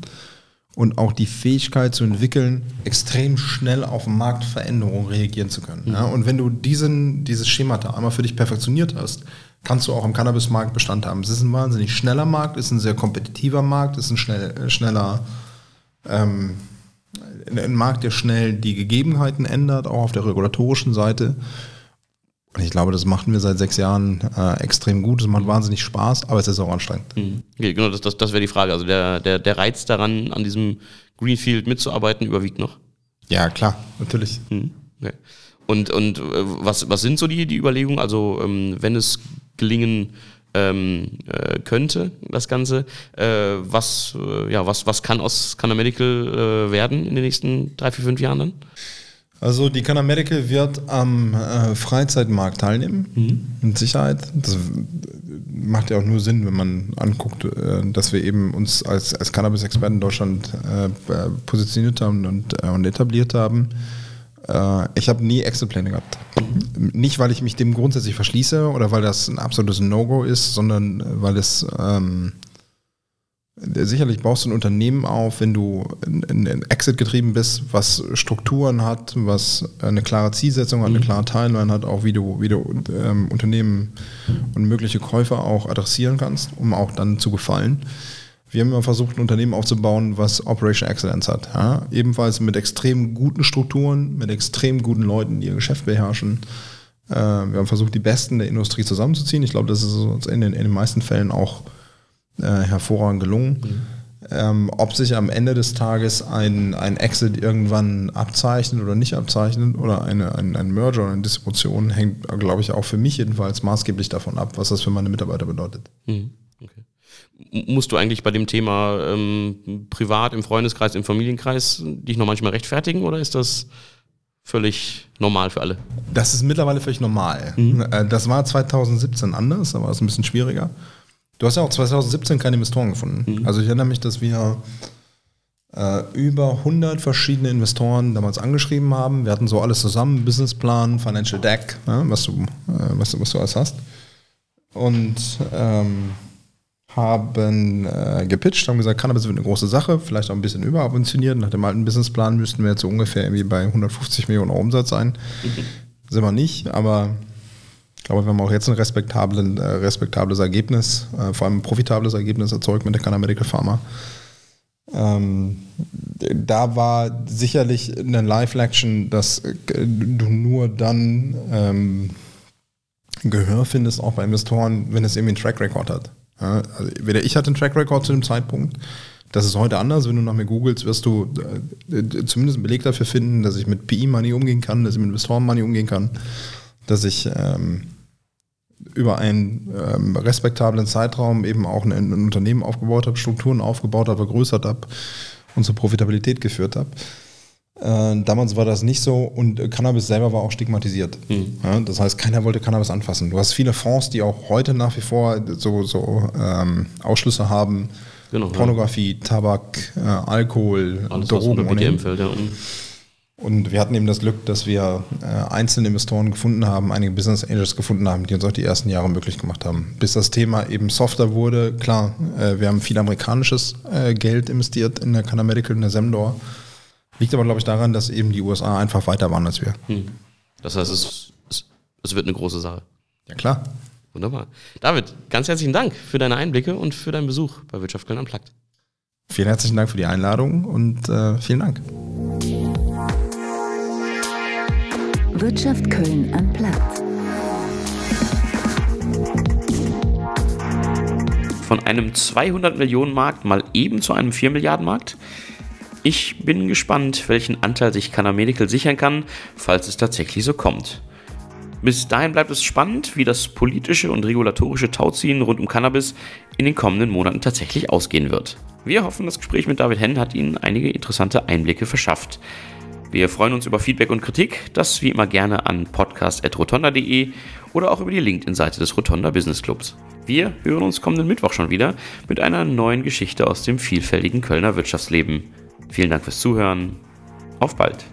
und 0.75 0.97
auch 0.97 1.11
die 1.11 1.25
Fähigkeit 1.25 1.93
zu 1.93 2.03
entwickeln, 2.03 2.63
extrem 2.85 3.37
schnell 3.37 3.83
auf 3.83 4.07
Marktveränderungen 4.07 5.07
reagieren 5.07 5.49
zu 5.49 5.61
können. 5.61 5.83
Ja, 5.85 6.05
und 6.05 6.25
wenn 6.25 6.37
du 6.37 6.49
diesen, 6.49 7.23
dieses 7.25 7.47
Schemata 7.47 7.91
einmal 7.91 8.11
für 8.11 8.21
dich 8.21 8.35
perfektioniert 8.35 8.95
hast, 8.95 9.23
kannst 9.63 9.87
du 9.87 9.93
auch 9.93 10.05
im 10.05 10.13
Cannabismarkt 10.13 10.73
Bestand 10.73 11.05
haben. 11.05 11.21
Es 11.21 11.29
ist 11.29 11.41
ein 11.41 11.51
wahnsinnig 11.51 11.93
schneller 11.93 12.25
Markt, 12.25 12.57
es 12.57 12.67
ist 12.67 12.71
ein 12.71 12.79
sehr 12.79 12.95
kompetitiver 12.95 13.61
Markt, 13.61 13.97
es 13.97 14.05
ist 14.05 14.11
ein 14.11 14.17
schnell, 14.17 14.69
schneller 14.69 15.25
ähm, 16.07 16.55
ein 17.47 17.75
Markt, 17.75 18.03
der 18.03 18.11
schnell 18.11 18.53
die 18.53 18.75
Gegebenheiten 18.75 19.45
ändert, 19.45 19.87
auch 19.87 20.03
auf 20.03 20.11
der 20.11 20.25
regulatorischen 20.25 20.93
Seite. 20.93 21.35
Und 22.53 22.63
ich 22.63 22.69
glaube, 22.71 22.91
das 22.91 23.05
machen 23.05 23.31
wir 23.31 23.39
seit 23.39 23.57
sechs 23.57 23.77
Jahren 23.77 24.19
äh, 24.35 24.61
extrem 24.61 25.03
gut. 25.03 25.21
Es 25.21 25.27
macht 25.27 25.47
wahnsinnig 25.47 25.81
Spaß, 25.81 26.27
aber 26.27 26.39
es 26.39 26.47
ist 26.47 26.59
auch 26.59 26.69
anstrengend. 26.69 27.13
Okay, 27.57 27.73
genau, 27.73 27.89
das, 27.89 28.01
das, 28.01 28.17
das 28.17 28.33
wäre 28.33 28.41
die 28.41 28.47
Frage. 28.47 28.73
Also 28.73 28.85
der, 28.85 29.21
der, 29.21 29.39
der 29.39 29.57
Reiz 29.57 29.85
daran, 29.85 30.33
an 30.33 30.43
diesem 30.43 30.77
Greenfield 31.17 31.67
mitzuarbeiten, 31.67 32.27
überwiegt 32.27 32.59
noch. 32.59 32.77
Ja, 33.29 33.49
klar, 33.49 33.81
natürlich. 33.99 34.41
Mhm. 34.49 34.71
Okay. 35.01 35.13
Und, 35.65 35.89
und 35.91 36.19
äh, 36.19 36.23
was, 36.23 36.89
was 36.89 37.01
sind 37.01 37.17
so 37.17 37.27
die, 37.27 37.45
die 37.45 37.55
Überlegungen? 37.55 37.99
Also, 37.99 38.41
ähm, 38.43 38.75
wenn 38.79 38.97
es 38.97 39.19
gelingen 39.55 40.13
ähm, 40.53 41.19
äh, 41.27 41.59
könnte, 41.59 42.11
das 42.29 42.47
Ganze, 42.47 42.85
äh, 43.17 43.25
was, 43.61 44.15
äh, 44.19 44.51
ja, 44.51 44.65
was, 44.65 44.85
was 44.85 45.03
kann 45.03 45.21
aus 45.21 45.57
Canna 45.57 45.75
Medical 45.75 46.67
äh, 46.67 46.71
werden 46.71 47.05
in 47.05 47.15
den 47.15 47.23
nächsten 47.23 47.75
drei, 47.77 47.91
vier, 47.91 48.05
fünf 48.05 48.19
Jahren 48.19 48.39
dann? 48.39 48.53
Also 49.39 49.69
die 49.69 49.81
Canna 49.81 50.03
Medical 50.03 50.49
wird 50.49 50.87
am 50.87 51.33
äh, 51.33 51.73
Freizeitmarkt 51.73 52.61
teilnehmen, 52.61 53.57
mit 53.61 53.77
Sicherheit. 53.77 54.19
Das 54.35 54.55
macht 55.51 55.89
ja 55.89 55.97
auch 55.97 56.03
nur 56.03 56.19
Sinn, 56.19 56.45
wenn 56.45 56.53
man 56.53 56.93
anguckt, 56.97 57.45
äh, 57.45 57.81
dass 57.91 58.13
wir 58.13 58.23
eben 58.23 58.53
uns 58.53 58.83
als, 58.83 59.15
als 59.15 59.31
Cannabis-Experten 59.31 59.95
in 59.95 60.01
Deutschland 60.01 60.51
positioniert 61.47 62.01
haben 62.01 62.25
und, 62.25 62.61
und 62.61 62.85
etabliert 62.85 63.33
haben. 63.33 63.69
Äh, 63.71 64.00
ich 64.95 65.09
habe 65.09 65.25
nie 65.25 65.41
Excel-Pläne 65.41 65.91
gehabt. 65.91 66.17
Nicht, 66.77 67.19
weil 67.19 67.31
ich 67.31 67.41
mich 67.41 67.55
dem 67.55 67.73
grundsätzlich 67.73 68.15
verschließe 68.15 68.69
oder 68.69 68.91
weil 68.91 69.01
das 69.01 69.27
ein 69.27 69.39
absolutes 69.39 69.79
No-Go 69.79 70.23
ist, 70.23 70.53
sondern 70.53 71.01
äh, 71.01 71.21
weil 71.21 71.37
es 71.37 71.65
ähm, 71.79 72.33
sicherlich 73.57 74.21
baust 74.21 74.45
du 74.45 74.49
ein 74.49 74.53
Unternehmen 74.53 75.05
auf, 75.05 75.41
wenn 75.41 75.53
du 75.53 75.85
in, 76.05 76.23
in, 76.23 76.45
in 76.45 76.61
Exit 76.63 76.97
getrieben 76.97 77.33
bist, 77.33 77.63
was 77.71 78.03
Strukturen 78.13 78.81
hat, 78.81 79.13
was 79.15 79.69
eine 79.81 80.01
klare 80.01 80.31
Zielsetzung 80.31 80.81
hat, 80.81 80.89
eine 80.89 80.99
klare 80.99 81.25
Timeline 81.25 81.71
hat, 81.71 81.85
auch 81.85 82.03
wie 82.03 82.13
du, 82.13 82.41
wie 82.41 82.49
du 82.49 82.83
ähm, 83.03 83.27
Unternehmen 83.29 83.93
und 84.55 84.65
mögliche 84.65 84.99
Käufer 84.99 85.43
auch 85.43 85.69
adressieren 85.69 86.17
kannst, 86.17 86.51
um 86.57 86.73
auch 86.73 86.91
dann 86.91 87.19
zu 87.19 87.31
gefallen. 87.31 87.81
Wir 88.51 88.61
haben 88.61 88.69
immer 88.69 88.83
versucht, 88.83 89.17
ein 89.17 89.21
Unternehmen 89.21 89.53
aufzubauen, 89.53 90.17
was 90.17 90.45
Operation 90.45 90.89
Excellence 90.89 91.29
hat. 91.29 91.49
Ja? 91.53 91.87
Ebenfalls 91.89 92.41
mit 92.41 92.57
extrem 92.57 93.13
guten 93.13 93.43
Strukturen, 93.43 94.17
mit 94.17 94.29
extrem 94.29 94.83
guten 94.83 95.03
Leuten, 95.03 95.39
die 95.39 95.47
ihr 95.47 95.55
Geschäft 95.55 95.85
beherrschen. 95.85 96.39
Äh, 97.09 97.15
wir 97.15 97.59
haben 97.59 97.67
versucht, 97.67 97.95
die 97.95 97.99
Besten 97.99 98.39
der 98.39 98.49
Industrie 98.49 98.83
zusammenzuziehen. 98.83 99.43
Ich 99.43 99.51
glaube, 99.51 99.69
das 99.69 99.83
ist 99.83 99.93
uns 99.93 100.25
in 100.27 100.41
den, 100.41 100.53
in 100.53 100.63
den 100.63 100.71
meisten 100.71 101.01
Fällen 101.01 101.31
auch 101.31 101.63
äh, 102.41 102.43
hervorragend 102.43 103.23
gelungen. 103.23 103.85
Ähm, 104.29 104.69
ob 104.77 104.93
sich 104.93 105.15
am 105.15 105.29
Ende 105.29 105.53
des 105.53 105.73
Tages 105.73 106.21
ein, 106.21 106.75
ein 106.75 106.97
Exit 106.97 107.41
irgendwann 107.41 108.11
abzeichnet 108.11 108.81
oder 108.81 108.95
nicht 108.95 109.15
abzeichnet 109.15 109.77
oder 109.77 110.03
eine, 110.03 110.35
ein, 110.35 110.55
ein 110.55 110.71
Merger 110.71 111.03
oder 111.03 111.13
eine 111.13 111.21
Distribution, 111.21 111.89
hängt, 111.89 112.27
glaube 112.27 112.61
ich, 112.61 112.71
auch 112.71 112.85
für 112.85 112.97
mich 112.97 113.17
jedenfalls 113.17 113.63
maßgeblich 113.63 114.09
davon 114.09 114.37
ab, 114.37 114.57
was 114.57 114.69
das 114.69 114.81
für 114.81 114.91
meine 114.91 115.09
Mitarbeiter 115.09 115.45
bedeutet. 115.45 115.89
Mhm. 116.05 116.31
Okay. 116.61 116.83
Musst 117.51 117.91
du 117.91 117.97
eigentlich 117.97 118.23
bei 118.23 118.31
dem 118.31 118.47
Thema 118.47 118.99
ähm, 119.07 119.87
privat, 119.89 120.33
im 120.33 120.43
Freundeskreis, 120.43 120.95
im 120.95 121.03
Familienkreis 121.03 121.81
dich 121.83 122.17
noch 122.17 122.25
manchmal 122.25 122.51
rechtfertigen 122.51 123.03
oder 123.03 123.19
ist 123.19 123.35
das 123.35 123.67
völlig 124.43 125.07
normal 125.19 125.49
für 125.49 125.61
alle? 125.61 125.77
Das 126.13 126.33
ist 126.33 126.43
mittlerweile 126.43 126.81
völlig 126.81 126.99
normal. 127.01 127.53
Äh, 127.57 128.05
Das 128.05 128.27
war 128.27 128.43
2017 128.43 129.33
anders, 129.33 129.73
war 129.73 129.89
es 129.89 130.01
ein 130.01 130.05
bisschen 130.05 130.23
schwieriger. 130.23 130.69
Du 131.37 131.47
hast 131.47 131.55
ja 131.55 131.63
auch 131.63 131.69
2017 131.69 132.37
keine 132.37 132.55
Investoren 132.55 132.91
gefunden. 132.91 133.45
Also 133.45 133.61
ich 133.61 133.67
erinnere 133.67 133.87
mich, 133.87 133.99
dass 133.99 134.21
wir 134.21 134.57
äh, 135.73 136.03
über 136.13 136.51
100 136.59 137.01
verschiedene 137.01 137.49
Investoren 137.49 138.13
damals 138.13 138.37
angeschrieben 138.37 138.93
haben. 138.93 139.25
Wir 139.25 139.31
hatten 139.31 139.47
so 139.47 139.61
alles 139.61 139.81
zusammen, 139.81 140.23
Businessplan, 140.25 140.99
Financial 140.99 141.39
Deck, 141.41 141.77
ja, 141.87 142.07
was, 142.09 142.23
du, 142.23 142.33
äh, 142.33 142.45
was, 142.91 143.19
was 143.19 143.31
du 143.31 143.39
alles 143.39 143.55
hast. 143.55 143.75
Und 144.73 145.15
ähm, 145.53 146.11
haben 146.95 147.85
äh, 147.85 148.25
gepitcht, 148.27 148.67
haben 148.67 148.77
gesagt, 148.77 148.99
Cannabis 148.99 149.23
wird 149.23 149.37
eine 149.37 149.43
große 149.43 149.67
Sache, 149.67 149.99
vielleicht 149.99 150.29
auch 150.29 150.35
ein 150.35 150.41
bisschen 150.41 150.63
überabventioniert. 150.63 151.37
Nach 151.37 151.49
dem 151.49 151.63
alten 151.63 151.85
Businessplan 151.85 152.37
müssten 152.37 152.63
wir 152.63 152.71
jetzt 152.71 152.81
so 152.81 152.87
ungefähr 152.87 153.23
irgendwie 153.23 153.43
bei 153.43 153.63
150 153.65 154.27
Millionen 154.27 154.51
Euro 154.51 154.59
Umsatz 154.59 154.89
sein. 154.89 155.17
Sind 156.09 156.23
wir 156.23 156.31
nicht, 156.31 156.69
aber 156.69 157.15
ich 157.97 158.03
glaube, 158.03 158.25
wir 158.25 158.29
haben 158.29 158.41
auch 158.41 158.51
jetzt 158.51 158.67
ein 158.67 158.75
respektablen, 158.75 159.57
äh, 159.57 159.65
respektables 159.65 160.39
Ergebnis, 160.39 161.07
äh, 161.17 161.33
vor 161.33 161.47
allem 161.47 161.57
ein 161.57 161.61
profitables 161.61 162.13
Ergebnis 162.13 162.51
erzeugt 162.51 162.83
mit 162.83 162.95
der 162.95 163.01
Canna 163.01 163.17
Medical 163.17 163.45
Pharma. 163.45 163.79
Ähm, 164.93 165.57
da 166.19 166.75
war 166.75 167.23
sicherlich 167.27 167.97
eine 167.97 168.21
Live-Action, 168.21 169.09
dass 169.09 169.39
äh, 169.39 169.53
du 169.85 170.25
nur 170.25 170.67
dann 170.67 171.35
ähm, 171.51 172.09
Gehör 173.23 173.65
findest, 173.65 174.01
auch 174.01 174.13
bei 174.13 174.23
Investoren, 174.23 174.87
wenn 174.89 175.05
es 175.05 175.15
irgendwie 175.15 175.35
einen 175.35 175.41
Track 175.41 175.61
Record 175.61 175.89
hat. 175.89 176.11
Ja, 176.41 176.63
also 176.77 176.91
weder 176.99 177.23
ich 177.23 177.35
hatte 177.35 177.47
einen 177.47 177.55
Track 177.55 177.75
Record 177.75 178.05
zu 178.05 178.11
dem 178.11 178.23
Zeitpunkt. 178.23 178.77
Das 179.31 179.45
ist 179.45 179.55
heute 179.55 179.77
anders. 179.77 180.07
Wenn 180.07 180.17
du 180.17 180.21
nach 180.21 180.33
mir 180.33 180.45
googelst, 180.45 180.85
wirst 180.85 181.05
du 181.05 181.31
äh, 181.89 182.25
zumindest 182.25 182.57
einen 182.57 182.63
Beleg 182.63 182.83
dafür 182.83 183.05
finden, 183.05 183.43
dass 183.43 183.55
ich 183.55 183.67
mit 183.67 183.87
PI-Money 183.87 184.33
umgehen 184.33 184.59
kann, 184.59 184.83
dass 184.83 184.95
ich 184.95 184.99
mit 184.99 185.07
Investoren-Money 185.07 185.61
umgehen 185.61 185.87
kann, 185.87 186.09
dass 186.87 187.05
ich 187.05 187.29
ähm, 187.33 187.83
über 188.95 189.19
einen 189.19 189.69
ähm, 189.77 190.17
respektablen 190.17 190.85
Zeitraum 190.85 191.45
eben 191.45 191.65
auch 191.65 191.85
ein, 191.85 191.91
ein 191.91 192.11
Unternehmen 192.13 192.63
aufgebaut 192.63 193.07
habe, 193.07 193.17
Strukturen 193.17 193.61
aufgebaut 193.61 194.09
habe, 194.09 194.17
vergrößert 194.17 194.65
habe 194.65 194.81
und 195.55 195.63
zur 195.63 195.75
Profitabilität 195.75 196.41
geführt 196.41 196.75
habe. 196.75 196.89
Äh, 197.79 198.21
damals 198.23 198.55
war 198.55 198.65
das 198.65 198.83
nicht 198.83 199.01
so 199.01 199.23
und 199.23 199.71
Cannabis 199.71 200.07
selber 200.07 200.33
war 200.33 200.41
auch 200.41 200.51
stigmatisiert. 200.51 201.17
Mhm. 201.29 201.57
Ja, 201.63 201.79
das 201.79 201.99
heißt, 201.99 202.17
keiner 202.17 202.43
wollte 202.43 202.59
Cannabis 202.59 202.91
anfassen. 202.91 203.29
Du 203.29 203.39
hast 203.39 203.53
viele 203.53 203.73
Fonds, 203.73 204.09
die 204.09 204.21
auch 204.21 204.49
heute 204.49 204.73
nach 204.73 204.95
wie 204.97 205.01
vor 205.01 205.41
so, 205.57 205.83
so 205.83 206.29
ähm, 206.39 206.87
Ausschlüsse 207.01 207.49
haben. 207.49 207.89
Genau, 208.31 208.47
Pornografie, 208.47 209.13
ja. 209.13 209.19
Tabak, 209.27 209.93
äh, 209.97 209.99
Alkohol, 209.99 211.07
Alles, 211.09 211.27
Drogen. 211.27 211.65
Was 211.65 211.75
BDM-Feld, 211.75 212.19
ja. 212.19 212.29
Und 213.37 213.71
wir 213.71 213.79
hatten 213.79 213.95
eben 213.95 214.05
das 214.05 214.19
Glück, 214.19 214.45
dass 214.45 214.67
wir 214.67 215.03
äh, 215.21 215.25
einzelne 215.51 215.87
Investoren 215.87 216.29
gefunden 216.29 216.67
haben, 216.67 216.91
einige 216.91 217.11
Business 217.11 217.43
Angels 217.43 217.75
gefunden 217.75 218.07
haben, 218.07 218.27
die 218.27 218.35
uns 218.35 218.45
auch 218.45 218.51
die 218.51 218.63
ersten 218.63 218.89
Jahre 218.89 219.09
möglich 219.09 219.39
gemacht 219.39 219.65
haben. 219.65 219.95
Bis 219.99 220.13
das 220.13 220.29
Thema 220.29 220.69
eben 220.69 220.89
softer 220.89 221.33
wurde, 221.33 221.73
klar, 221.73 222.13
äh, 222.37 222.59
wir 222.59 222.67
haben 222.67 222.81
viel 222.81 222.99
amerikanisches 222.99 223.73
äh, 223.91 224.13
Geld 224.13 224.49
investiert 224.49 224.99
in 224.99 225.13
der 225.13 225.23
Canna 225.23 225.43
Medical, 225.43 225.75
in 225.75 225.81
der 225.81 225.89
Semdor. 225.89 226.39
Liegt 227.21 227.35
aber, 227.35 227.43
glaube 227.43 227.59
ich, 227.59 227.63
daran, 227.63 227.93
dass 227.93 228.09
eben 228.09 228.31
die 228.31 228.41
USA 228.41 228.79
einfach 228.79 229.05
weiter 229.05 229.29
waren 229.29 229.45
als 229.45 229.61
wir. 229.61 229.75
Hm. 229.85 230.07
Das 230.63 230.75
heißt, 230.75 230.91
es, 230.91 231.31
es, 231.51 231.65
es 232.01 232.15
wird 232.15 232.25
eine 232.25 232.33
große 232.33 232.59
Sache. 232.59 232.81
Ja, 233.27 233.35
klar. 233.35 233.63
Wunderbar. 234.13 234.47
David, 234.79 235.13
ganz 235.29 235.47
herzlichen 235.47 235.71
Dank 235.71 235.93
für 235.93 236.17
deine 236.17 236.35
Einblicke 236.35 236.75
und 236.75 236.95
für 236.95 237.11
deinen 237.11 237.27
Besuch 237.27 237.59
bei 237.71 237.79
Wirtschaft 237.79 238.07
Köln 238.07 238.17
Unplugged. 238.17 238.51
Vielen 239.29 239.49
herzlichen 239.49 239.75
Dank 239.75 239.91
für 239.91 239.97
die 239.97 240.07
Einladung 240.07 240.65
und 240.65 241.07
äh, 241.09 241.37
vielen 241.37 241.59
Dank. 241.59 241.79
Wirtschaft 245.39 245.91
Köln 245.91 246.33
am 246.33 246.51
Platz. 246.53 247.03
Von 251.67 251.79
einem 251.85 252.15
200 252.15 252.79
Millionen 252.79 253.13
Markt 253.13 253.45
mal 253.45 253.63
eben 253.75 254.01
zu 254.01 254.13
einem 254.13 254.31
4 254.31 254.49
Milliarden 254.49 254.87
Markt? 254.87 255.17
Ich 256.03 256.39
bin 256.39 256.67
gespannt, 256.67 257.29
welchen 257.29 257.61
Anteil 257.61 257.93
sich 257.93 258.11
Canna 258.11 258.33
Medical 258.33 258.67
sichern 258.67 258.97
kann, 258.97 259.25
falls 259.55 259.87
es 259.87 259.97
tatsächlich 259.97 260.43
so 260.43 260.53
kommt. 260.53 261.03
Bis 261.83 262.07
dahin 262.07 262.31
bleibt 262.31 262.49
es 262.49 262.63
spannend, 262.63 263.15
wie 263.17 263.23
das 263.23 263.47
politische 263.47 264.11
und 264.11 264.25
regulatorische 264.25 264.89
Tauziehen 264.89 265.43
rund 265.43 265.59
um 265.59 265.67
Cannabis 265.67 266.15
in 266.57 266.65
den 266.65 266.75
kommenden 266.75 267.11
Monaten 267.11 267.41
tatsächlich 267.41 267.91
ausgehen 267.91 268.31
wird. 268.31 268.57
Wir 268.83 269.03
hoffen, 269.03 269.27
das 269.27 269.37
Gespräch 269.37 269.67
mit 269.67 269.79
David 269.79 269.99
Henn 269.99 270.19
hat 270.19 270.33
Ihnen 270.33 270.57
einige 270.57 270.89
interessante 270.89 271.47
Einblicke 271.47 271.85
verschafft. 271.85 272.39
Wir 273.11 273.29
freuen 273.29 273.53
uns 273.53 273.67
über 273.67 273.77
Feedback 273.77 274.09
und 274.09 274.21
Kritik, 274.21 274.73
das 274.73 275.03
wie 275.03 275.09
immer 275.09 275.27
gerne 275.27 275.67
an 275.67 275.85
podcast.rotonda.de 275.85 277.29
oder 277.73 277.91
auch 277.91 278.01
über 278.01 278.11
die 278.11 278.19
LinkedIn-Seite 278.19 278.79
des 278.79 278.97
Rotonda 278.97 279.29
Business 279.29 279.61
Clubs. 279.61 279.95
Wir 280.25 280.53
hören 280.63 280.83
uns 280.83 281.01
kommenden 281.01 281.27
Mittwoch 281.27 281.53
schon 281.53 281.69
wieder 281.69 281.93
mit 282.27 282.39
einer 282.39 282.65
neuen 282.65 283.03
Geschichte 283.03 283.45
aus 283.47 283.63
dem 283.63 283.77
vielfältigen 283.77 284.41
Kölner 284.41 284.75
Wirtschaftsleben. 284.75 285.60
Vielen 285.89 286.09
Dank 286.09 286.23
fürs 286.23 286.39
Zuhören. 286.39 286.97
Auf 287.59 287.75
bald. 287.75 288.05